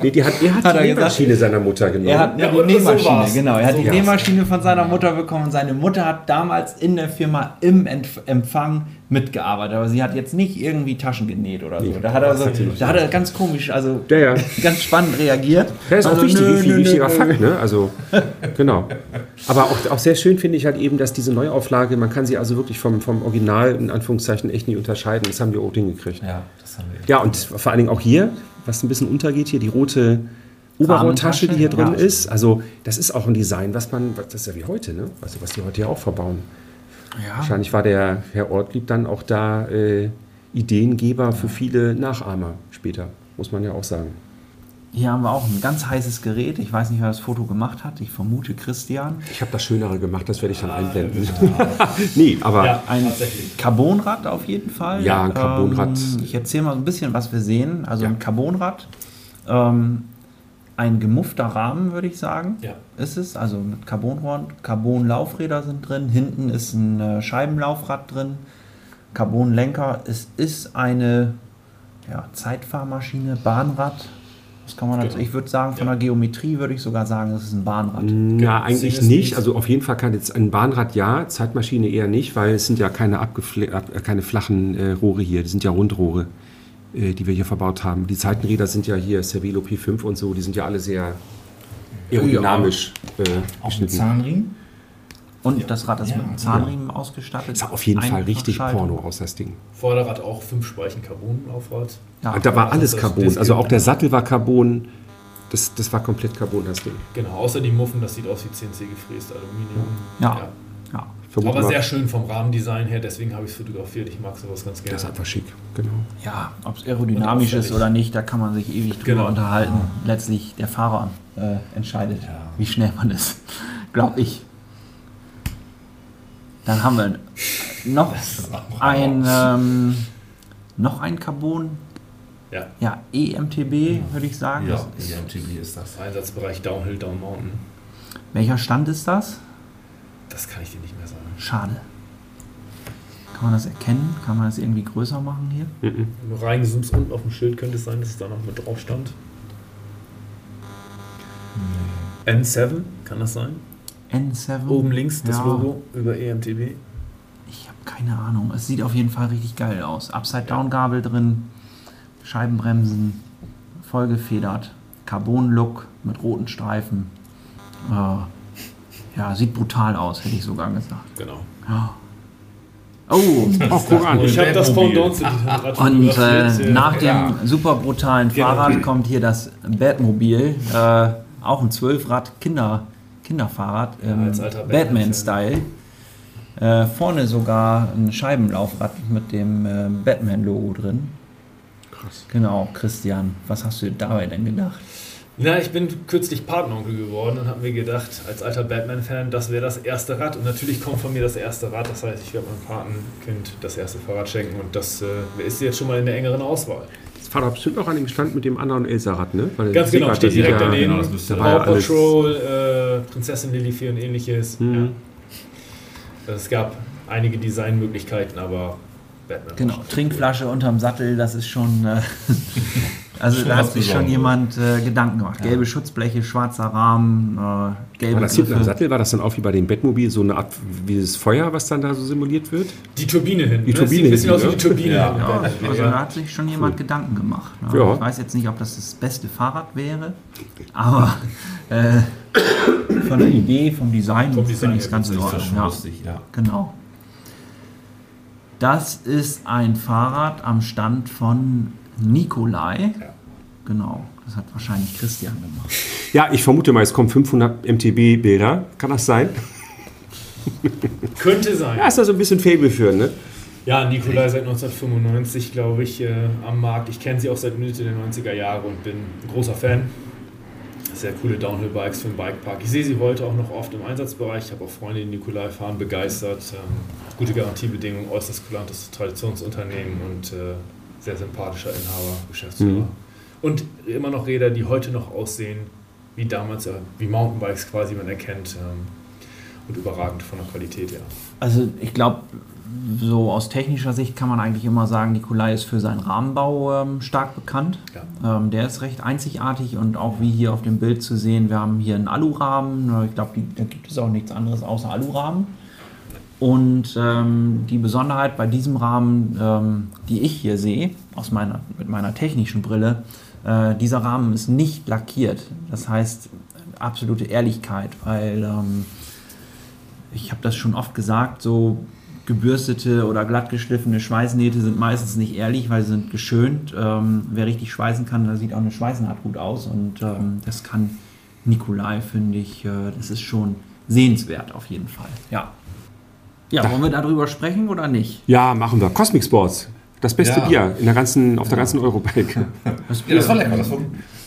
[0.02, 0.98] nee, die hat, er hat, Hat er die gesagt?
[0.98, 2.08] Nähmaschine seiner Mutter genommen.
[2.10, 3.34] Er hat Ja, die so Nähmaschine, war's.
[3.34, 3.58] genau.
[3.58, 3.94] Er hat So die war's.
[3.96, 5.44] Nähmaschine von seiner Mutter bekommen.
[5.46, 10.34] und Seine Mutter hat damals in der Firma im Empfang mitgearbeitet, aber sie hat jetzt
[10.34, 11.86] nicht irgendwie Taschen genäht oder so.
[11.86, 12.48] Nee, da hat er so,
[12.78, 14.34] da hat er ganz komisch, also Ja, ja.
[14.62, 15.72] ganz spannend reagiert.
[15.90, 17.58] Ja, ist auch also, wichtig, nö, wichtig, nö, wichtiger nö, Fakt, ne?
[17.58, 17.90] Also,
[18.56, 18.88] genau.
[19.48, 22.38] Aber auch, auch sehr schön finde ich halt eben, dass diese Neuauflage, man kann sie
[22.38, 25.24] also wirklich vom, vom Original in Anführungszeichen echt nicht unterscheiden.
[25.26, 26.22] Das haben wir auch hingekriegt.
[26.22, 27.00] Ja, das haben wir.
[27.08, 28.30] Ja, und vor allen Dingen auch hier,
[28.64, 30.20] was ein bisschen untergeht, hier die rote
[30.78, 31.94] Oberrohrtasche, die hier drin ja.
[31.94, 32.28] ist.
[32.28, 35.10] Also, das ist auch ein Design, was man, das ist ja wie heute, ne?
[35.20, 36.38] Also, was die heute ja auch verbauen.
[37.18, 40.10] Ja, Wahrscheinlich war der Herr Ortlieb dann auch da äh,
[40.52, 44.08] Ideengeber für viele Nachahmer später, muss man ja auch sagen.
[44.92, 46.58] hier haben wir auch ein ganz heißes Gerät.
[46.58, 48.00] Ich weiß nicht, wer das Foto gemacht hat.
[48.00, 49.16] Ich vermute Christian.
[49.30, 51.28] Ich habe das Schönere gemacht, das werde ich dann einblenden.
[52.16, 53.06] nee, aber Ja, Ein.
[53.58, 55.04] Carbonrad auf jeden Fall.
[55.04, 55.88] Ja, ein Carbonrad.
[55.96, 57.84] Ähm, ich erzähle mal so ein bisschen, was wir sehen.
[57.86, 58.10] Also Ja.
[58.10, 58.88] ein Carbonrad.
[59.48, 60.04] Ähm,
[60.80, 62.72] ein gemuffter Rahmen, würde ich sagen, Ja.
[62.96, 63.36] ist es.
[63.36, 64.46] Also mit Carbonrohren.
[64.62, 66.08] Carbonlaufräder sind drin.
[66.08, 68.36] Hinten ist ein äh, Scheibenlaufrad drin.
[69.12, 70.00] Carbonlenker.
[70.06, 71.34] Es ist eine
[72.10, 74.08] ja, Zeitfahrmaschine, Bahnrad.
[74.64, 75.00] Was kann man?
[75.00, 75.16] Genau.
[75.18, 75.92] Ich würde sagen, von Ja.
[75.94, 78.04] der Geometrie würde ich sogar sagen, es ist ein Bahnrad.
[78.04, 79.26] Na, eigentlich Single nicht.
[79.28, 79.36] Speed.
[79.38, 82.78] Also auf jeden Fall kann jetzt ein Bahnrad ja, Zeitmaschine eher nicht, weil es sind
[82.78, 86.26] ja keine, abgefle- ab, äh, keine flachen äh, Rohre hier, das sind ja Rundrohre,
[86.92, 88.06] die wir hier verbaut haben.
[88.06, 91.14] Die Zeitenräder sind ja hier Cervelo P5 und so, die sind ja alle sehr
[92.10, 93.88] aerodynamisch äh, Auch mit geschnitten.
[93.88, 94.56] Zahnriemen?
[95.42, 97.56] Und das Rad ist Ja, mit einem Zahnriemen ausgestattet.
[97.56, 98.58] Sah auf jeden Fall richtig.
[98.58, 99.54] Porno aus, das Ding.
[99.72, 101.96] Vorderrad auch fünf Speichen Carbon-Laufrad.
[102.22, 102.34] Ja.
[102.34, 104.88] Und da war alles Carbon, also auch der Sattel war Carbon,
[105.50, 106.92] das, das war komplett Carbon, das Ding.
[107.14, 109.86] Genau, außer die Muffen, das sieht aus wie CNC gefräst Aluminium.
[110.20, 110.48] Ja.
[111.30, 111.34] Ja.
[111.34, 114.08] Vermute Aber mal, sehr schön vom Rahmendesign her, deswegen habe ich es fotografiert.
[114.08, 114.94] Ich mag sowas ganz gerne.
[114.96, 115.90] das ist einfach schick, genau.
[116.24, 119.28] Ja, ob es aerodynamisch Und ist oder nicht, da kann man sich ewig drüber Genau.
[119.28, 119.80] unterhalten.
[120.04, 122.20] Letztlich der Fahrer äh, entscheidet,
[122.58, 123.38] wie schnell man ist.
[123.92, 124.42] Glaube ich.
[126.64, 127.18] Dann haben wir
[127.84, 128.14] noch
[128.80, 129.96] ein, ähm,
[130.76, 131.78] noch ein Carbon.
[132.50, 132.66] Ja.
[132.80, 134.68] Ja, EMTB würde ich sagen.
[134.68, 135.98] Ja, ist, EMTB ist das.
[136.00, 137.52] Einsatzbereich Downhill, Down Mountain.
[138.32, 139.38] welcher Stand ist das?
[140.28, 141.19] Das kann ich dir nicht mehr sagen.
[141.40, 141.80] Schade.
[143.32, 144.14] Kann man das erkennen?
[144.26, 145.66] Kann man das irgendwie größer machen hier?
[145.80, 148.64] Wenn du reingezoomst unten auf dem Schild, könnte es sein, dass es da noch mit
[148.64, 149.12] drauf stand.
[152.26, 153.56] N7, kann das sein?
[154.12, 154.68] N7.
[154.68, 155.44] Oben links das Ja.
[155.44, 156.76] Logo über EMTB.
[157.48, 158.52] Ich habe keine Ahnung.
[158.54, 160.10] Es sieht auf jeden Fall richtig geil aus.
[160.10, 161.44] Upside-Down-Gabel drin,
[162.22, 163.22] Scheibenbremsen,
[163.82, 164.72] vollgefedert,
[165.06, 167.06] Carbon-Look mit roten Streifen.
[167.90, 168.18] Äh,
[169.16, 171.16] ja, sieht brutal aus, hätte ich sogar gesagt.
[171.18, 171.40] Genau.
[171.68, 171.90] Ja.
[173.08, 173.16] Oh,
[173.70, 174.20] Oh, guck an.
[174.20, 174.72] Ich habe das.
[174.72, 175.24] Pendant zu
[175.78, 177.34] und äh, nach dem Ja.
[177.44, 180.54] super brutalen Fahrrad kommt hier das Batmobil.
[180.72, 181.08] Äh,
[181.42, 182.86] auch ein Zwölfrad-Kinder,
[183.24, 185.60] Kinderfahrrad im alter Batman-Style.
[186.60, 191.08] Äh, vorne sogar ein Scheibenlaufrad mit dem äh, Batman-Logo drin.
[191.90, 192.26] Krass.
[192.28, 194.78] Genau, Christian, was hast du dabei denn gedacht?
[195.42, 199.62] Na, ich bin kürzlich Patenonkel geworden und habe mir gedacht, als alter Batman-Fan, das wäre
[199.62, 200.36] das erste Rad.
[200.36, 201.88] Und natürlich kommt von mir das erste Rad.
[201.88, 204.60] Das heißt, ich werde meinem Patenkind das erste Fahrrad schenken.
[204.60, 205.06] Und das äh,
[205.46, 206.82] ist jetzt schon mal in der engeren Auswahl.
[207.16, 209.48] Das Fahrrad bestimmt auch an dem Stand mit dem anderen Elsa-Rad, ne?
[209.56, 210.98] Weil Ganz genau, steht direkt daneben.
[210.98, 214.60] genau, das alles- Patrol, äh, Prinzessin Lilifee und ähnliches.
[214.60, 214.74] Mhm.
[214.74, 214.88] Ja.
[216.26, 216.76] Also es gab
[217.08, 218.76] einige Designmöglichkeiten, aber
[219.26, 219.48] Batman.
[219.50, 221.86] war Genau, schon Trinkflasche unterm Sattel, das ist schon.
[221.86, 222.00] Äh,
[223.20, 225.42] also da hat sich schon jemand äh, Gedanken gemacht.
[225.42, 228.64] Gelbe Schutzbleche, schwarzer Rahmen, äh, gelbe War das hinten am Griffe.
[228.70, 228.90] Sattel?
[228.90, 230.52] War das dann auch wie bei dem Batmobil so eine Art
[230.86, 232.66] wie das Feuer, was dann da so simuliert wird?
[232.66, 232.72] cool.
[232.98, 233.66] Die Turbine hinten.
[233.66, 233.78] Die ne?
[233.78, 234.94] Das Turbine Sieht ein bisschen aus wie die Turbine.
[234.94, 235.16] Ja.
[235.16, 235.90] Ja, also Ja.
[235.90, 237.52] da hat sich schon jemand Gedanken gemacht.
[237.62, 237.78] Ne?
[237.78, 237.94] Ja.
[237.94, 240.14] Ich weiß jetzt nicht, ob das das beste Fahrrad wäre,
[240.72, 241.16] aber
[241.68, 242.00] äh,
[243.08, 245.56] von der Idee, vom Design, finde ich es ganz in das Ordnung.
[245.56, 246.20] Ja, lustig, ja.
[246.32, 246.74] genau.
[248.58, 252.92] Das ist ein Fahrrad am Stand von Nikolai.
[252.98, 253.14] Ja.
[253.66, 255.70] Genau, das hat wahrscheinlich Christian gemacht.
[256.12, 258.66] Ja, ich vermute mal, es kommen 500 MTB-Bilder.
[258.78, 259.28] Kann das sein?
[261.18, 261.78] Könnte sein.
[261.78, 263.10] Ja, ist da so ein bisschen Fable für, ne?
[263.66, 266.12] Ja, Nikolai seit 1995, glaube ich, äh,
[266.46, 266.88] am Markt.
[266.88, 269.82] Ich kenne sie auch seit Mitte der 90er Jahre und bin ein großer Fan.
[270.94, 272.58] Sehr coole Downhill-Bikes für den Bikepark.
[272.64, 274.46] Ich sehe sie heute auch noch oft im Einsatzbereich.
[274.46, 276.42] Ich habe auch Freunde, die Nikolai fahren, begeistert.
[276.52, 276.58] Ähm,
[277.16, 280.54] gute Garantiebedingungen, äußerst kulantes Traditionsunternehmen und äh,
[281.00, 282.80] sehr sympathischer Inhaber, Geschäftsführer.
[282.80, 282.88] Mhm.
[283.42, 285.58] Und immer noch Räder, die heute noch aussehen
[286.16, 288.56] wie damals, wie Mountainbikes quasi man erkennt.
[288.60, 288.86] Ähm,
[289.68, 290.98] und überragend von der Qualität, ja.
[291.38, 292.22] Also ich glaube,
[293.00, 297.00] so aus technischer Sicht kann man eigentlich immer sagen, Nikolai ist für seinen Rahmenbau ähm,
[297.00, 297.78] stark bekannt.
[297.94, 298.36] Ja.
[298.36, 301.60] Ähm, der ist recht einzigartig und auch wie hier auf dem Bild zu sehen, wir
[301.60, 303.04] haben hier einen Alurahmen.
[303.06, 305.46] Ich glaube, da gibt es auch nichts anderes außer Alurahmen.
[306.40, 311.88] Und ähm, die Besonderheit bei diesem Rahmen, ähm, die ich hier sehe, aus meiner, mit
[311.88, 313.02] meiner technischen Brille,
[313.44, 315.42] äh, dieser Rahmen ist nicht lackiert.
[315.70, 316.30] Das heißt,
[316.78, 318.86] absolute Ehrlichkeit, weil ähm,
[320.12, 321.84] ich habe das schon oft gesagt, so
[322.26, 326.74] gebürstete oder glatt geschliffene Schweißnähte sind meistens nicht ehrlich, weil sie sind geschönt.
[326.76, 330.62] Ähm, wer richtig schweißen kann, da sieht auch eine Schweißnaht gut aus und ähm, das
[330.62, 330.90] kann
[331.44, 333.56] Nikolai, finde ich, äh, das ist schon
[333.88, 335.08] sehenswert auf jeden Fall.
[335.30, 335.50] Ja.
[336.50, 338.22] Ja, wollen wir darüber sprechen oder nicht?
[338.26, 338.90] Ja, machen wir.
[338.90, 339.68] Cosmic Sports.
[340.00, 340.46] Das beste Ja.
[340.48, 342.46] Bier in der ganzen, auf der ganzen Eurobike.
[342.88, 343.56] Das Ja, das war lecker.
[343.56, 343.78] Das war,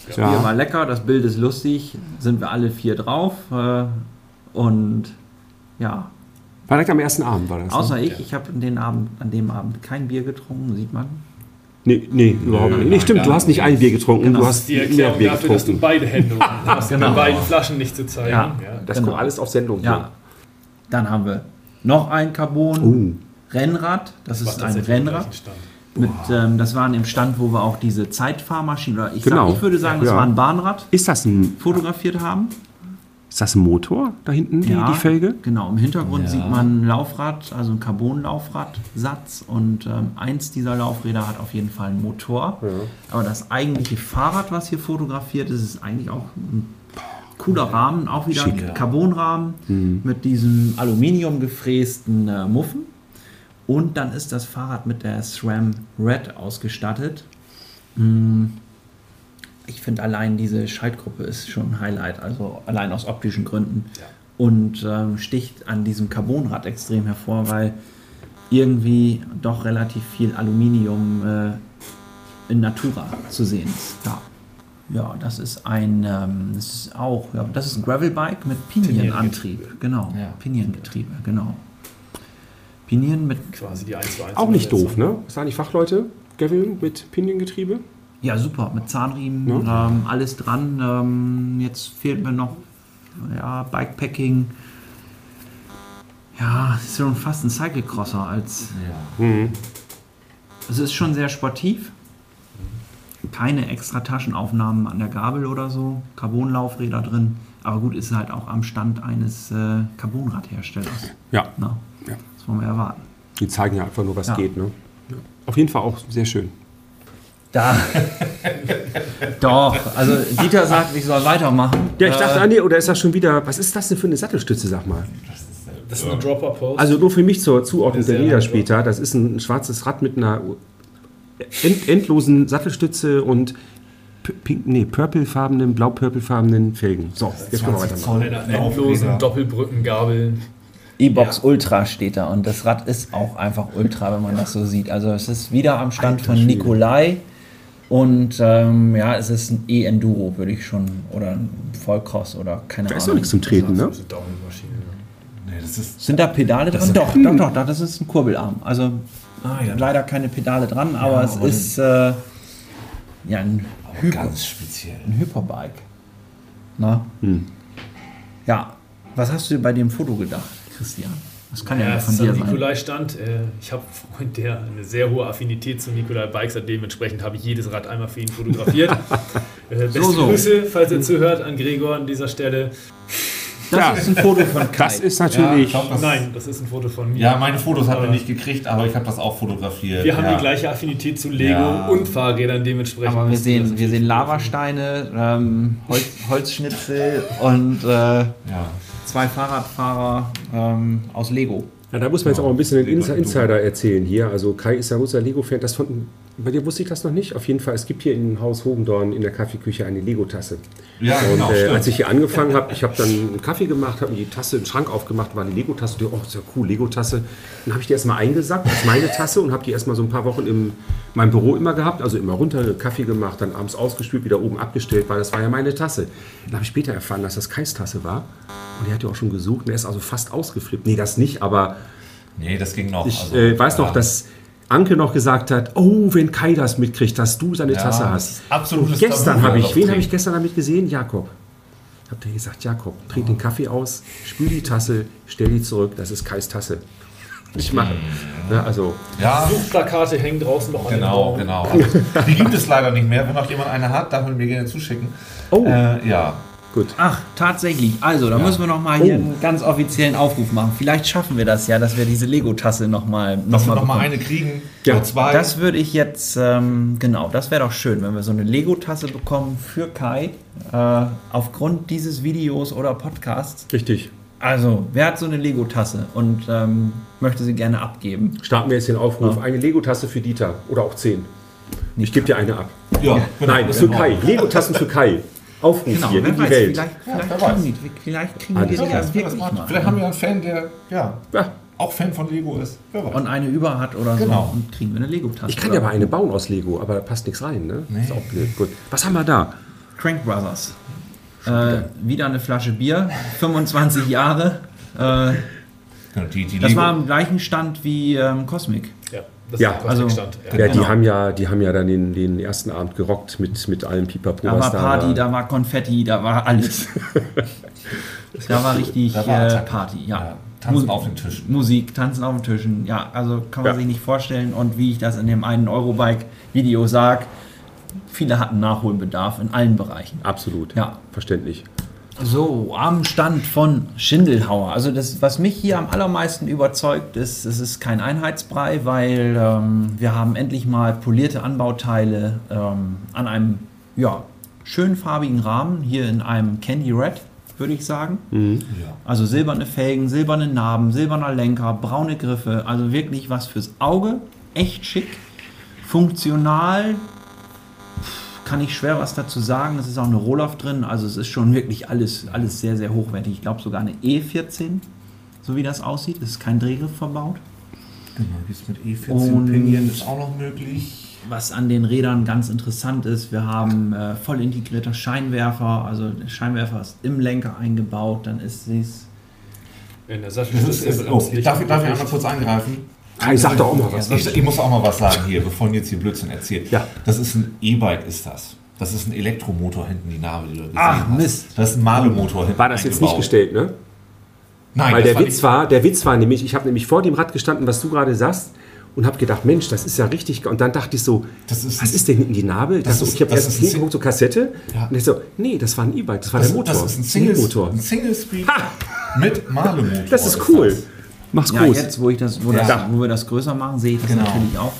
[0.07, 3.83] Das Bier war lecker, das Bild ist lustig, sind wir alle vier drauf äh,
[4.53, 5.03] und
[5.79, 6.11] ja,
[6.67, 7.67] War direkt am ersten Abend, war das.
[7.71, 7.73] ne?
[7.79, 11.07] außer ich, ich habe den Abend, an dem Abend kein Bier getrunken, sieht man.
[11.85, 12.89] Nee, nee, überhaupt nicht.
[12.89, 14.39] Nee, stimmt, du hast nicht ein Bier getrunken, Genau.
[14.39, 15.81] du Das hast die mehr Erklärung Bier dafür, dass du getrunken.
[15.81, 17.13] beide Hände hast, Genau.
[17.13, 18.29] beiden Flaschen nicht zu zeigen.
[18.29, 18.55] Ja.
[18.61, 18.81] Ja.
[18.85, 19.09] Das Genau.
[19.09, 19.81] kommt alles auf Sendung.
[19.81, 20.11] Ja.
[20.89, 21.43] Dann haben wir
[21.83, 23.13] noch ein Carbon Uh.
[23.53, 24.13] Rennrad.
[24.23, 25.27] Das ist ein im Rennrad.
[25.95, 29.47] Mit, ähm, das war an dem Stand, wo wir auch diese Zeitfahrmaschine, oder ich, Genau.
[29.49, 30.15] sag, ich würde sagen, das Ja.
[30.15, 32.47] war ein Bahnrad, Ist das ein, fotografiert haben.
[33.29, 35.35] ist das ein Motor da hinten, die, die Felge?
[35.43, 36.29] Genau, im Hintergrund Ja.
[36.31, 41.69] sieht man ein Laufrad, also ein Carbon-Laufradsatz und ähm, eins dieser Laufräder hat auf jeden
[41.69, 42.59] Fall einen Motor.
[43.11, 46.65] Aber das eigentliche Fahrrad, was hier fotografiert ist, ist eigentlich auch ein
[47.37, 52.81] cooler Rahmen, auch wieder Carbonrahmen mit diesem Aluminium gefrästen äh, Muffen.
[53.67, 57.23] Und dann ist das Fahrrad mit der SRAM Red ausgestattet.
[57.95, 58.45] Mm,
[59.67, 63.85] Ich finde allein diese Schaltgruppe ist schon ein Highlight, also allein aus optischen Gründen.
[63.97, 64.05] Ja.
[64.37, 67.73] Und ähm, sticht an diesem Carbonrad extrem hervor, weil
[68.49, 73.95] irgendwie doch relativ viel Aluminium äh, in Natura zu sehen ist.
[74.05, 74.21] Ja,
[74.89, 79.79] ja das ist ein, ähm, das ist auch, ja, das ist ein Gravelbike mit Pinienantrieb.
[79.79, 80.33] Genau, Ja.
[80.39, 81.55] Piniengetriebe, genau.
[82.87, 85.15] Pinien mit Quasi die 1 zu 1 Auch nicht doof, ne?
[85.27, 86.07] Sagen die Fachleute?
[86.37, 87.79] Gavin mit Piniengetriebe?
[88.21, 89.87] Ja, super, mit Zahnriemen, Ja.
[89.87, 90.79] ähm, alles dran.
[90.81, 92.55] Ähm, jetzt fehlt mir noch
[93.37, 94.47] ja, Bikepacking.
[96.39, 98.69] Ja, ist schon fast ein Cyclecrosser als.
[99.19, 99.25] ja.
[99.25, 99.49] Mhm.
[100.69, 101.91] Es ist schon sehr sportiv.
[103.31, 106.01] Keine extra Taschenaufnahmen an der Gabel oder so.
[106.15, 107.37] Carbonlaufräder drin.
[107.63, 109.55] Aber gut, ist halt auch am Stand eines äh,
[109.97, 111.11] Carbonradherstellers.
[111.31, 112.15] Ja, Na, Ja.
[112.37, 113.01] Das wollen wir erwarten.
[113.39, 114.35] die zeigen ja einfach nur, was Ja.
[114.35, 114.69] geht, ne?
[115.09, 115.15] Ja.
[115.45, 116.49] Auf jeden Fall auch sehr schön.
[117.53, 117.75] Da.
[119.39, 121.91] Doch, also Dieter sagt, ich soll weitermachen.
[121.99, 124.07] Ja, ich dachte, Äh, nee, oder ist das schon wieder, was ist das denn für
[124.07, 125.03] eine Sattelstütze, sag mal?
[125.29, 125.47] Das ist,
[125.89, 126.79] Das ist eine Dropper-Post.
[126.79, 128.81] Also nur für mich zur Zuordnung der Räder später.
[128.83, 130.41] Das ist ein schwarzes Rad mit einer
[131.63, 133.53] end, endlosen Sattelstütze und
[134.43, 137.11] pink, nee, purplefarbenen, blau-purplefarbenen Felgen.
[137.13, 138.49] So, jetzt können wir 20 weitermachen.
[138.49, 139.17] Endlosen Laufräder.
[139.17, 140.33] Doppelbrückengabel.
[140.99, 144.65] E-Box Ultra steht da und das Rad ist auch einfach Ultra, wenn man das so
[144.65, 144.89] sieht.
[144.89, 146.45] Also es ist wieder am Stand Alter von.
[146.45, 147.17] Nikolai
[147.89, 151.49] und ähm, ja, es ist ein E-Enduro, würde ich schon, oder ein
[151.83, 153.15] Vollcross oder keine Da ist doch Ahnung.
[153.17, 153.87] nichts zum Treten, ne?
[153.87, 154.71] Das ist eine Downhill-Maschine.
[155.47, 156.01] Nee, das ist.
[156.01, 158.55] Sind da Pedale Doch, doch, doch, doch, das ist ein Kurbelarm.
[158.61, 158.91] Also
[159.43, 159.75] Ah, ja.
[159.77, 161.83] leider keine Pedale dran, aber es aber ist äh,
[163.27, 163.65] ja ein,
[163.99, 164.95] Hyper, ganz speziell.
[165.05, 165.81] ein Hyperbike.
[166.77, 167.05] Na?
[167.21, 167.45] Hm.
[168.47, 168.75] Ja,
[169.15, 170.43] was hast du dir bei dem Foto gedacht,
[170.77, 171.11] Christian?
[171.51, 172.43] Das kann ja, Ja, von dir sein.
[172.45, 173.19] Nikolai-Stand.
[173.19, 176.67] Äh, Ich habe einen Freund, der eine sehr hohe Affinität zu Nikolai Bikes hat.
[176.67, 178.95] Dementsprechend habe ich jedes Rad einmal für ihn fotografiert.
[179.69, 180.27] Äh, Beste So, so.
[180.27, 182.71] Grüße, falls er zuhört, an Gregor an dieser Stelle.
[183.75, 183.91] Das Ja.
[183.93, 184.83] ist ein Foto von Kai.
[184.85, 185.65] Das ist Ja, natürlich.
[185.65, 187.19] ich glaub, das- Nein, das ist ein Foto von mir.
[187.19, 190.03] Ja, meine Fotos habt ihr Aber nicht gekriegt, aber ich habe das auch fotografiert.
[190.03, 190.33] Wir haben ja.
[190.35, 191.87] die gleiche Affinität zu Lego Ja.
[191.87, 193.15] und Fahrrädern dementsprechend.
[193.15, 198.25] Aber wir das sehen, wir sehen Lavasteine, ähm, Holz, Holzschnitzel und äh, Ja.
[199.05, 201.63] zwei Fahrradfahrer ähm, aus Lego.
[201.91, 204.27] Ja, da muss man jetzt auch ein bisschen den Insider erzählen hier.
[204.29, 205.59] Also Kai ist ja großer Lego-Fan.
[205.59, 206.07] Das von,
[206.37, 207.35] bei dir wusste ich das noch nicht.
[207.35, 210.57] Auf jeden Fall, es gibt hier im Haus Hogendorn in der Kaffeeküche eine Lego-Tasse.
[210.99, 214.01] Ja, Und genau, äh, als ich hier angefangen habe, ich habe dann einen Kaffee gemacht,
[214.01, 215.97] habe mir die Tasse, den Schrank aufgemacht, war eine Lego-Tasse.
[216.11, 217.23] Oh, ist ja cool, Lego-Tasse.
[217.65, 220.09] Dann habe ich die erstmal eingesackt als meine Tasse und habe die erstmal so ein
[220.09, 220.73] paar Wochen in
[221.13, 222.01] meinem Büro immer gehabt.
[222.01, 225.49] Also immer runter, Kaffee gemacht, dann abends ausgespült, wieder oben abgestellt, weil das war ja
[225.49, 226.07] meine Tasse.
[226.45, 228.25] Dann habe ich später erfahren, dass das Kais Tasse war.
[228.79, 230.87] Und er hat ja auch schon gesucht und er ist also fast ausgeflippt.
[230.87, 231.77] Nee, das nicht, aber
[232.37, 233.05] Nee, das ging noch.
[233.05, 233.93] ich also, äh, weiß noch, ja.
[233.93, 234.25] dass
[234.69, 238.41] Anke noch gesagt hat, oh, wenn Kai das mitkriegt, dass du seine Ja, Tasse hast.
[238.49, 240.87] absolutes Und gestern habe ich, wen habe ich gestern damit gesehen?
[240.89, 241.29] Jakob.
[242.09, 246.11] Habt ihr gesagt, Jakob, trink den Kaffee aus, spül die Tasse, stell die zurück, das
[246.11, 246.79] ist Kais Tasse.
[247.55, 247.93] Ich mache.
[248.49, 251.37] Ja, also, Ja, Suchplakate hängen draußen noch an genau, Baum.
[251.39, 251.63] genau.
[251.63, 253.27] Also, die gibt es leider nicht mehr.
[253.27, 255.07] Wenn noch jemand eine hat, darf man mir gerne zuschicken.
[255.51, 256.33] oh, Äh, ja.
[256.73, 256.87] Gut.
[256.97, 257.93] Ach, tatsächlich.
[258.01, 258.43] Also, da Ja.
[258.43, 259.17] müssen wir noch mal hier Oh.
[259.17, 260.71] einen ganz offiziellen Aufruf machen.
[260.77, 263.75] Vielleicht schaffen wir das ja, dass wir diese Lego-Tasse noch mal, noch Dass wir mal
[263.81, 264.13] noch mal bekommen.
[264.13, 264.95] eine kriegen Ja.
[264.95, 265.31] oder zwei.
[265.31, 269.07] Das würde ich jetzt, ähm, genau, das wäre doch schön, wenn wir so eine Lego-Tasse
[269.07, 270.31] bekommen für Kai,
[270.71, 273.67] äh, aufgrund dieses Videos oder Podcasts.
[273.71, 274.09] Richtig.
[274.39, 278.37] Also, wer hat so eine Lego-Tasse und ähm, möchte sie gerne abgeben?
[278.41, 279.37] Starten wir jetzt den Aufruf.
[279.37, 280.55] Eine Lego-Tasse für Dieter.
[280.67, 281.23] Oder auch zehn.
[281.95, 282.69] Ich gebe dir eine ab.
[283.01, 283.53] ja, genau.
[283.53, 284.17] Nein, für Kai.
[284.21, 285.19] Lego-Tassen für Kai.
[285.63, 286.77] Aufruf Genau, hier wer in die weiß, Welt.
[286.77, 287.03] vielleicht,
[287.39, 289.51] kriegen die, vielleicht kriegen Alles wir die ja wirklich mal.
[289.67, 292.77] Vielleicht haben wir einen Fan, der ja, Ja, auch Fan von Lego ist.
[292.91, 293.15] Wer weiß.
[293.15, 294.47] und eine über hat oder Genau.
[294.51, 295.49] so und kriegen wir eine Lego-Tasse.
[295.49, 297.65] ich kann ja aber eine bauen aus Lego, aber da passt nichts rein.
[297.67, 297.85] Ne?
[298.01, 298.55] Ist auch blöd.
[298.57, 298.69] Gut.
[298.91, 299.53] Was haben wir da?
[299.97, 300.73] Crank Brothers.
[301.45, 303.09] Äh, wieder eine Flasche Bier,
[303.39, 304.59] 25 Jahre.
[304.97, 305.33] Äh,
[306.13, 308.91] Genau, die, die das Lego- war am gleichen Stand wie ähm, Cosmic.
[309.11, 309.21] Ja,
[309.53, 310.37] das Ja, also- Stand.
[310.57, 310.87] Ja, die Genau.
[310.87, 314.45] haben ja, die haben ja dann den, den ersten Abend gerockt mit, mit allem Pipapo.
[314.47, 316.87] Da war Party, da war Konfetti, da war alles.
[318.47, 319.61] da war richtig Da war äh.
[319.61, 320.17] Party, ja.
[320.17, 321.51] Ja, tanzen Mu- auf den Tischen.
[321.51, 323.77] Musik, tanzen auf den Tischen, ja, also kann man Ja.
[323.77, 324.53] sich nicht vorstellen.
[324.53, 327.25] Und wie ich das in dem einen Eurobike-Video sage,
[328.07, 330.19] viele hatten Nachholbedarf in allen Bereichen.
[330.23, 330.75] Absolut.
[330.75, 330.97] Ja.
[331.11, 331.63] Verständlich.
[332.21, 334.71] So, am Stand von Schindelhauer.
[334.71, 339.95] Also das, was mich hier am allermeisten überzeugt, ist, es ist kein Einheitsbrei, weil ähm,
[339.97, 343.59] wir haben endlich mal polierte Anbauteile ähm, an einem
[343.95, 344.23] ja,
[344.63, 347.21] schön farbigen Rahmen, hier in einem Candy Red,
[347.57, 348.19] würde ich sagen.
[348.31, 348.93] Ja.
[349.05, 354.21] Also silberne Felgen, silberne Narben, silberner Lenker, braune Griffe, also wirklich was fürs Auge,
[354.53, 355.17] echt schick,
[355.85, 356.95] funktional,
[358.45, 359.77] kann ich schwer was dazu sagen.
[359.79, 362.93] Es ist auch eine Rohloff drin, also es ist schon wirklich alles, alles sehr, sehr
[362.93, 363.33] hochwertig.
[363.33, 364.79] Ich glaube sogar eine E14,
[365.41, 366.17] so wie das aussieht.
[366.21, 367.37] Es ist kein Drehgriff verbaut.
[368.15, 370.99] Genau, jetzt mit E14 Und- Pinion ist auch noch möglich.
[371.29, 376.27] Was an den Rädern ganz interessant ist, wir haben äh, voll integrierter Scheinwerfer, also der
[376.27, 379.07] Scheinwerfer ist im Lenker eingebaut, dann ist es
[380.09, 382.77] In der Das Sattelstütze ist, ist, ist oh, ich darf, darf ich einmal kurz eingreifen?
[383.23, 384.09] Kai, sag doch auch mal was.
[384.11, 386.69] Ich, ich muss auch mal was sagen hier, bevor jetzt hier Blödsinn erzählt.
[386.71, 386.87] Ja.
[387.05, 388.55] Das ist ein E-Bike, ist das.
[388.79, 391.17] Das ist ein Elektromotor hinten, die Narbe, die du gesehen Ach, hast.
[391.17, 391.45] Mist.
[391.55, 393.73] Das ist ein Malemotor hinten War das jetzt nicht gestellt, ne?
[394.75, 396.87] Nein, Weil das der war Witz nicht- war, der Witz war nämlich, ich habe nämlich
[396.87, 398.49] vor dem Rad gestanden, was du gerade sagst,
[398.95, 400.45] und habe gedacht, Mensch, das ist ja richtig.
[400.47, 402.77] Und dann dachte ich so, Das ist- was ist denn hinten die Narbe?
[402.79, 404.53] Ich, Das dachte, ist- ich habe das erst ist ein hinten Sing- geguckt, so Kassette.
[404.73, 404.87] Ja.
[404.89, 406.73] Und ich so, nee, das war ein E-Bike, das war das, der Motor.
[406.73, 407.69] das ist ein Single, Motor.
[407.71, 408.71] ein Single Speed Ha!
[409.19, 410.03] mit Malemotor.
[410.09, 410.75] Das ist cool.
[411.33, 411.75] Mach's Ja, groß.
[411.77, 412.59] jetzt, wo, ich das, wo, Ja.
[412.63, 414.23] das, wo wir das größer machen, sehe ich das Genau.
[414.23, 414.71] natürlich auch.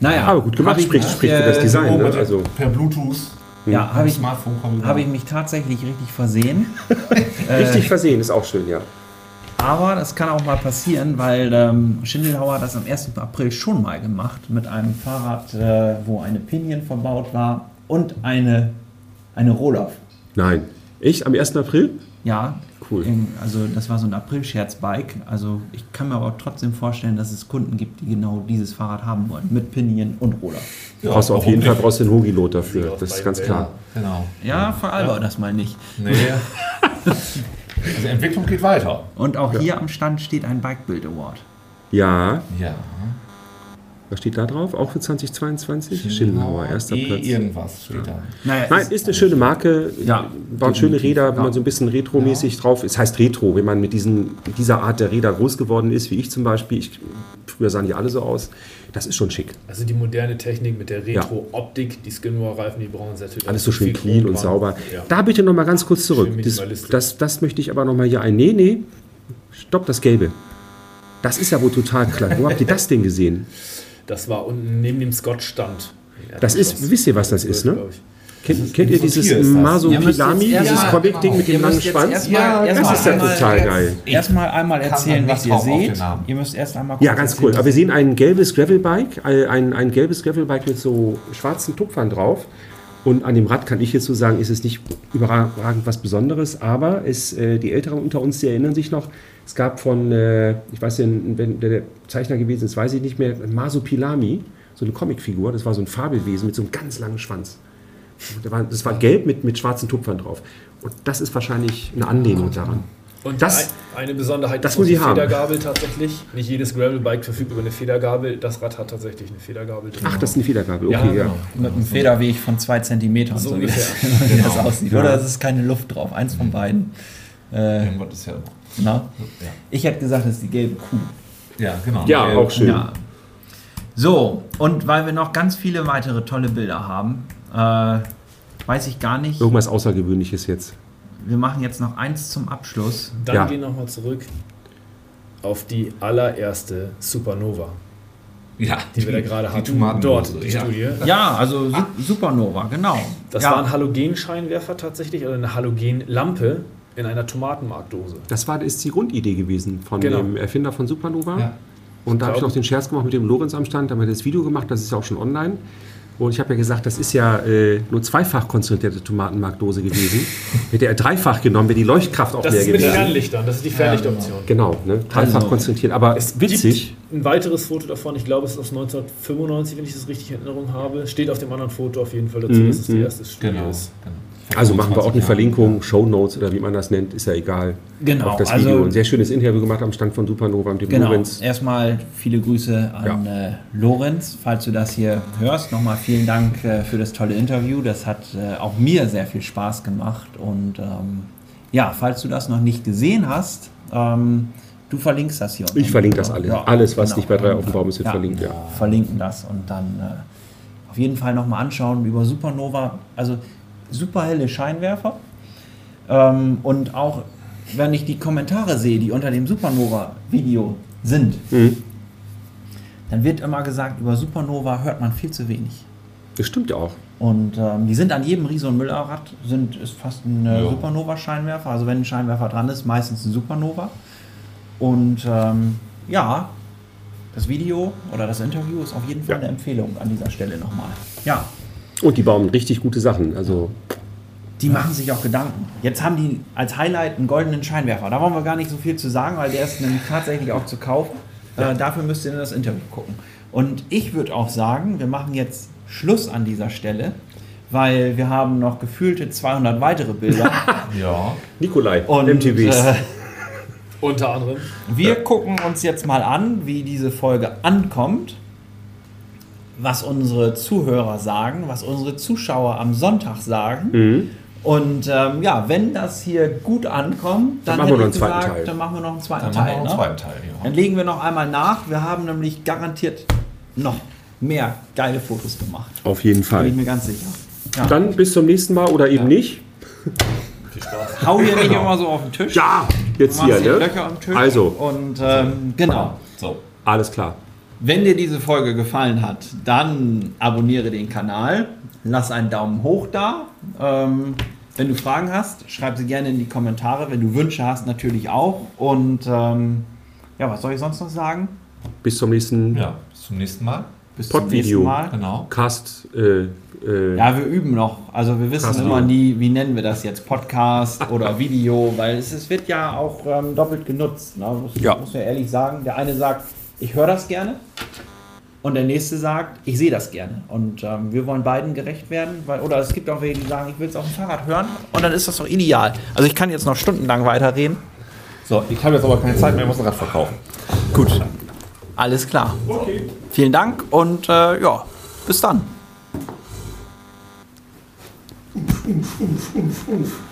[0.00, 1.92] Naja, Aber gut gemacht, hab ich spricht, für das äh, Design.
[1.94, 2.12] Oh, Ne?
[2.16, 3.16] Also, per Bluetooth.
[3.66, 4.18] Ja, habe ich,
[4.84, 6.66] hab ich mich tatsächlich richtig versehen.
[7.48, 8.80] richtig versehen ist auch schön, ja.
[9.58, 13.10] Aber das kann auch mal passieren, weil ähm, Schindelhauer hat das am 1.
[13.16, 18.70] April schon mal gemacht mit einem Fahrrad, äh, wo eine Pinion verbaut war und eine,
[19.34, 19.92] eine Rohloff.
[20.34, 20.62] Nein.
[21.00, 21.26] Echt?
[21.26, 21.54] Am 1.
[21.58, 21.90] April?
[22.24, 22.58] Ja,
[22.90, 23.04] Cool.
[23.06, 25.14] in- Also das war so ein April-Scherz-Bike.
[25.26, 29.04] Also ich kann mir aber trotzdem vorstellen, dass es Kunden gibt, die genau dieses Fahrrad
[29.04, 29.46] haben wollen.
[29.50, 30.60] Mit Pinion und Rohloff.
[31.02, 32.96] Ja, brauchst du auf jeden Fall brauchst du den Hogilot dafür.
[32.98, 33.70] Das ist ganz klar.
[33.94, 34.26] Genau.
[34.42, 35.76] Ja, veralber das mal nicht.
[35.98, 36.10] Nee.
[37.04, 39.04] also Entwicklung geht weiter.
[39.16, 41.38] Und auch hier am Stand steht ein Bike Build Award.
[41.92, 42.42] Ja.
[42.58, 42.74] Ja.
[44.10, 44.74] Was steht da drauf?
[44.74, 46.12] Auch für 2022?
[46.12, 47.26] Schindelhauer, erster E Platz.
[47.26, 48.22] irgendwas steht da.
[48.42, 49.92] Naja, Nein, ist eine schöne Marke.
[50.04, 51.42] Ja, Baut schöne Räder, wenn ja.
[51.44, 52.98] man so ein bisschen retromäßig drauf ist.
[52.98, 56.28] heißt Retro, wenn man mit diesen, dieser Art der Räder groß geworden ist, wie ich
[56.28, 56.78] zum Beispiel.
[56.78, 56.98] Ich,
[57.46, 58.50] früher sahen die alle so aus.
[58.92, 59.52] Das ist schon schick.
[59.68, 63.46] Also die moderne Technik mit der Retro-Optik, die Skinwar-Reifen, die braunen Sättel.
[63.46, 64.76] Alles so schön viel clean und sauber.
[64.92, 65.04] Ja.
[65.08, 66.30] Da bitte noch mal ganz kurz zurück.
[66.42, 68.34] Das, das, das möchte ich aber noch mal hier ein.
[68.34, 68.78] Nee, nee.
[69.52, 70.32] Stopp, das Gelbe.
[71.22, 72.30] Das ist ja wohl total klar.
[72.38, 73.46] Wo habt ihr das denn gesehen?
[74.10, 75.94] Das war unten neben dem Scott-Stand.
[76.32, 77.76] Ja, Das ist- wisst ihr, was das ist, ne?
[78.42, 79.46] Kennt, kennt ihr dieses.
[79.46, 82.28] Masopilami, jetzt dieses Comic-Ding ja, mit dem langen Schwanz?
[82.28, 83.96] Ja, das ist ja total geil.
[84.04, 86.02] Erstmal einmal erzählen, was ihr seht.
[86.26, 87.54] Ihr müsst erst einmal Ja, ganz erzählen, cool.
[87.56, 92.10] Aber wir sehen ein gelbes Gravelbike, äh, ein, ein gelbes Gravelbike mit so schwarzen Tupfern
[92.10, 92.46] drauf.
[93.04, 94.80] Und an dem Rad kann ich jetzt so sagen, ist es nicht
[95.14, 99.08] überragend was Besonderes, aber es, äh, die Älteren unter uns, die erinnern sich noch,
[99.50, 103.18] es gab von, äh, ich weiß nicht, wenn der, Zeichner gewesen ist, weiß ich nicht
[103.18, 104.44] mehr, Masopilami,
[104.76, 107.58] so eine Comicfigur, das war so ein Fabelwesen mit so einem ganz langen Schwanz.
[108.44, 110.40] Das war, das war gelb mit, mit schwarzen Tupfern drauf.
[110.82, 112.84] Und das ist wahrscheinlich eine Anlehnung daran.
[113.24, 115.16] Und Das- ein, eine Besonderheit das ist die ich haben.
[115.16, 116.12] Federgabel tatsächlich.
[116.32, 118.36] Nicht jedes Gravelbike verfügt über eine Federgabel.
[118.36, 120.02] Das Rad hat tatsächlich eine Federgabel drin.
[120.04, 121.22] Ach, das ist eine Federgabel, Ja, okay, ja.
[121.24, 121.36] genau.
[121.56, 123.84] Mit einem Federweg von zwei Zentimetern, So so, wie ungefähr.
[124.00, 124.92] das, wie das aussieht.
[124.94, 126.92] Oder es ist keine Luft drauf, eins von beiden.
[127.52, 128.34] Äh, Irgendwas ist ja.
[128.78, 128.92] Na?
[129.40, 130.96] Ja, Ich hätte gesagt, das ist die gelbe Kuh.
[131.58, 132.04] ja genau.
[132.06, 132.68] Ja, auch schön.
[132.68, 132.92] Ja.
[133.96, 137.98] So, und weil wir noch ganz viele weitere tolle Bilder haben, äh,
[138.66, 139.40] weiß ich gar nicht.
[139.40, 140.74] Irgendwas Außergewöhnliches jetzt.
[141.26, 143.12] Wir machen jetzt noch eins zum Abschluss.
[143.24, 143.46] Dann Ja.
[143.46, 144.24] gehen wir nochmal zurück
[145.42, 147.68] auf die allererste Supernova,
[148.58, 150.00] Ja, die wir da gerade die hatten.
[150.00, 150.60] Dort, die ja.
[150.60, 150.88] Studie.
[151.04, 152.98] Ja, also Su Supernova, genau.
[153.30, 153.50] Das ja.
[153.52, 156.62] war ein Halogenscheinwerfer tatsächlich, oder eine Halogenlampe
[156.96, 158.16] in einer Tomatenmarkdose.
[158.28, 160.18] Das war, ist die Grundidee gewesen von Genau.
[160.18, 161.38] dem Erfinder von Supernova.
[161.38, 161.52] Ja.
[162.04, 164.00] Und da habe ich noch den Scherz gemacht mit dem Lorenz am Stand, da haben
[164.00, 165.58] wir das Video gemacht, das ist ja auch schon online.
[166.18, 170.20] Und ich habe ja gesagt, das ist ja äh, nur zweifach konzentrierte Tomatenmarkdose gewesen.
[170.70, 172.94] Hätte er dreifach genommen, wäre die Leuchtkraft auch Das mehr ist mit den gewesen.
[172.96, 174.38] Fernlichtern, das ist die Fernlichtoption.
[174.44, 175.00] Genau, ne?
[175.08, 175.92] dreifach Also, konzentriert.
[175.92, 179.84] Aber Es witzig, gibt ein weiteres Foto davon, ich glaube, es ist aus 1995, wenn
[179.84, 181.06] ich das richtig in Erinnerung habe.
[181.06, 183.02] Steht auf dem anderen Foto auf jeden Fall dazu, Mhm, dass es die mhm.
[183.04, 183.70] erste Studie Genau.
[183.70, 183.90] ist.
[184.04, 184.16] genau.
[184.56, 187.26] Also machen wir auch eine 25 Verlinkung, Show Notes oder wie man das nennt, ist
[187.26, 187.74] ja egal.
[188.00, 188.84] Genau, Auf das also- Video.
[188.84, 191.06] Ein sehr schönes Interview gemacht am Stand von Supernova mit dem Genau.
[191.06, 191.40] Lorenz.
[191.40, 195.70] Erstmal viele Grüße an äh, Lorenz, falls du das hier hörst.
[195.72, 197.80] Nochmal vielen Dank äh, für das tolle Interview.
[197.82, 200.28] Das hat äh, auch mir sehr viel Spaß gemacht.
[200.38, 201.24] Und ähm,
[201.72, 204.48] ja, falls du das noch nicht gesehen hast, ähm,
[204.88, 205.66] du verlinkst das hier.
[205.74, 206.48] Ich verlinke das alles.
[206.48, 207.16] Ja, alles, was genau.
[207.18, 208.40] nicht bei drei auf dem Baum ist, wird Ja, verlinkt.
[208.40, 208.50] Ja.
[208.76, 212.98] Verlinken das und dann äh, auf jeden Fall nochmal anschauen über Supernova.
[213.14, 213.38] Also
[213.90, 215.16] super helle Scheinwerfer.
[216.08, 217.22] Ähm, und auch
[217.76, 221.76] wenn ich die Kommentare sehe, die unter dem Supernova-Video sind, Mhm.
[223.10, 225.84] dann wird immer gesagt, über Supernova hört man viel zu wenig.
[226.36, 226.92] Das stimmt ja auch.
[227.18, 230.70] Und ähm, die sind an jedem Riese- und Müllerrad, sind, ist fast ein äh, Ja.
[230.70, 231.70] Supernova-Scheinwerfer.
[231.70, 233.90] Also wenn ein Scheinwerfer dran ist, meistens ein Supernova.
[234.78, 235.76] Und ähm,
[236.08, 236.48] ja,
[237.34, 239.40] das Video oder das Interview ist auf jeden Fall Ja.
[239.40, 240.86] eine Empfehlung an dieser Stelle nochmal.
[241.24, 241.44] Ja,
[242.02, 243.36] Und die bauen richtig gute Sachen.
[243.36, 243.70] Also
[244.60, 245.66] die machen sich auch Gedanken.
[245.82, 248.10] Jetzt haben die als Highlight einen goldenen Scheinwerfer.
[248.10, 250.66] Da wollen wir gar nicht so viel zu sagen, weil der ist nämlich tatsächlich auch
[250.66, 251.16] zu kaufen.
[251.56, 253.14] Äh, dafür müsst ihr in das Interview gucken.
[253.52, 257.12] Und ich würde auch sagen, wir machen jetzt Schluss an dieser Stelle,
[257.70, 260.50] weil wir haben noch gefühlte 200 weitere Bilder.
[261.00, 261.32] Ja.
[261.60, 262.76] Nikolai, Und MTVs.
[262.84, 262.94] äh,
[264.00, 264.56] Unter anderem.
[264.88, 268.34] wir gucken uns jetzt mal an, wie diese Folge ankommt,
[269.82, 273.88] was unsere Zuhörer sagen, was unsere Zuschauer am Sonntag sagen.
[273.92, 274.30] Mhm.
[274.62, 278.02] Und ähm, ja, wenn das hier gut ankommt, dann, Dann machen wir hätte noch ich
[278.04, 278.64] einen zweiten gesagt, Teil.
[278.66, 279.64] dann machen wir noch einen zweiten Dann Teil.
[279.64, 279.94] noch einen ne?
[279.94, 280.32] zweiten Teil.
[280.62, 280.76] Dann Ja.
[280.76, 281.88] legen wir noch einmal nach.
[281.88, 283.24] Wir haben nämlich garantiert
[283.76, 283.94] noch
[284.40, 285.90] mehr geile Fotos gemacht.
[286.04, 286.70] Auf jeden Bin ich Fall.
[286.72, 287.26] mir ganz sicher.
[287.76, 287.86] Ja.
[287.86, 289.62] Dann bis zum nächsten Mal oder eben nicht.
[291.26, 292.54] hau hier nicht immer so auf den Tisch.
[292.54, 292.86] Ja,
[293.18, 293.78] jetzt hier, hier ne?
[293.78, 294.36] Löcher am Tisch.
[294.36, 296.18] Also, Und ähm, genau.
[296.36, 296.56] So.
[296.84, 297.34] alles klar.
[297.80, 301.68] Wenn dir diese Folge gefallen hat, dann abonniere den Kanal,
[302.04, 303.46] lass einen Daumen hoch da.
[303.80, 304.34] Ähm,
[304.76, 307.10] wenn du Fragen hast, schreib sie gerne in die Kommentare.
[307.10, 308.62] Wenn du Wünsche hast, natürlich auch.
[308.76, 309.84] Und ähm,
[310.38, 311.48] ja, was soll ich sonst noch sagen?
[312.02, 313.84] Bis zum nächsten Ja, bis zum nächsten Mal.
[314.16, 314.80] Bis zum Podvideo.
[314.80, 315.08] nächsten Mal.
[315.10, 315.46] Genau.
[315.48, 316.08] Cast.
[316.14, 316.48] Äh,
[316.86, 317.98] äh, Ja, wir üben noch.
[318.12, 322.16] Also wir wissen Cast immer nie, wie nennen wir das jetzt, Podcast oder Video, weil
[322.18, 324.36] es, es wird ja auch ähm, doppelt genutzt.
[324.38, 324.46] Ne?
[324.46, 324.96] Muss, Ja.
[324.96, 325.82] muss man ehrlich sagen.
[325.84, 326.44] Der eine sagt,
[326.80, 327.56] ich höre das gerne.
[328.62, 330.42] Und der nächste sagt, ich sehe das gerne.
[330.48, 332.42] Und ähm, wir wollen beiden gerecht werden.
[332.44, 334.66] Weil, oder es gibt auch welche, die sagen, ich will es auf dem Fahrrad hören.
[334.92, 335.94] Und dann ist das doch ideal.
[336.14, 337.78] Also ich kann jetzt noch stundenlang weiterreden.
[338.44, 340.34] So, ich habe jetzt aber keine Zeit mehr, ich muss ein Rad verkaufen.
[340.92, 341.22] Gut.
[341.96, 342.54] Alles klar.
[342.66, 343.08] okay.
[343.30, 344.84] Vielen Dank und äh, ja,
[345.26, 345.62] bis dann.
[348.54, 350.29] Uff, uff, uff, uff.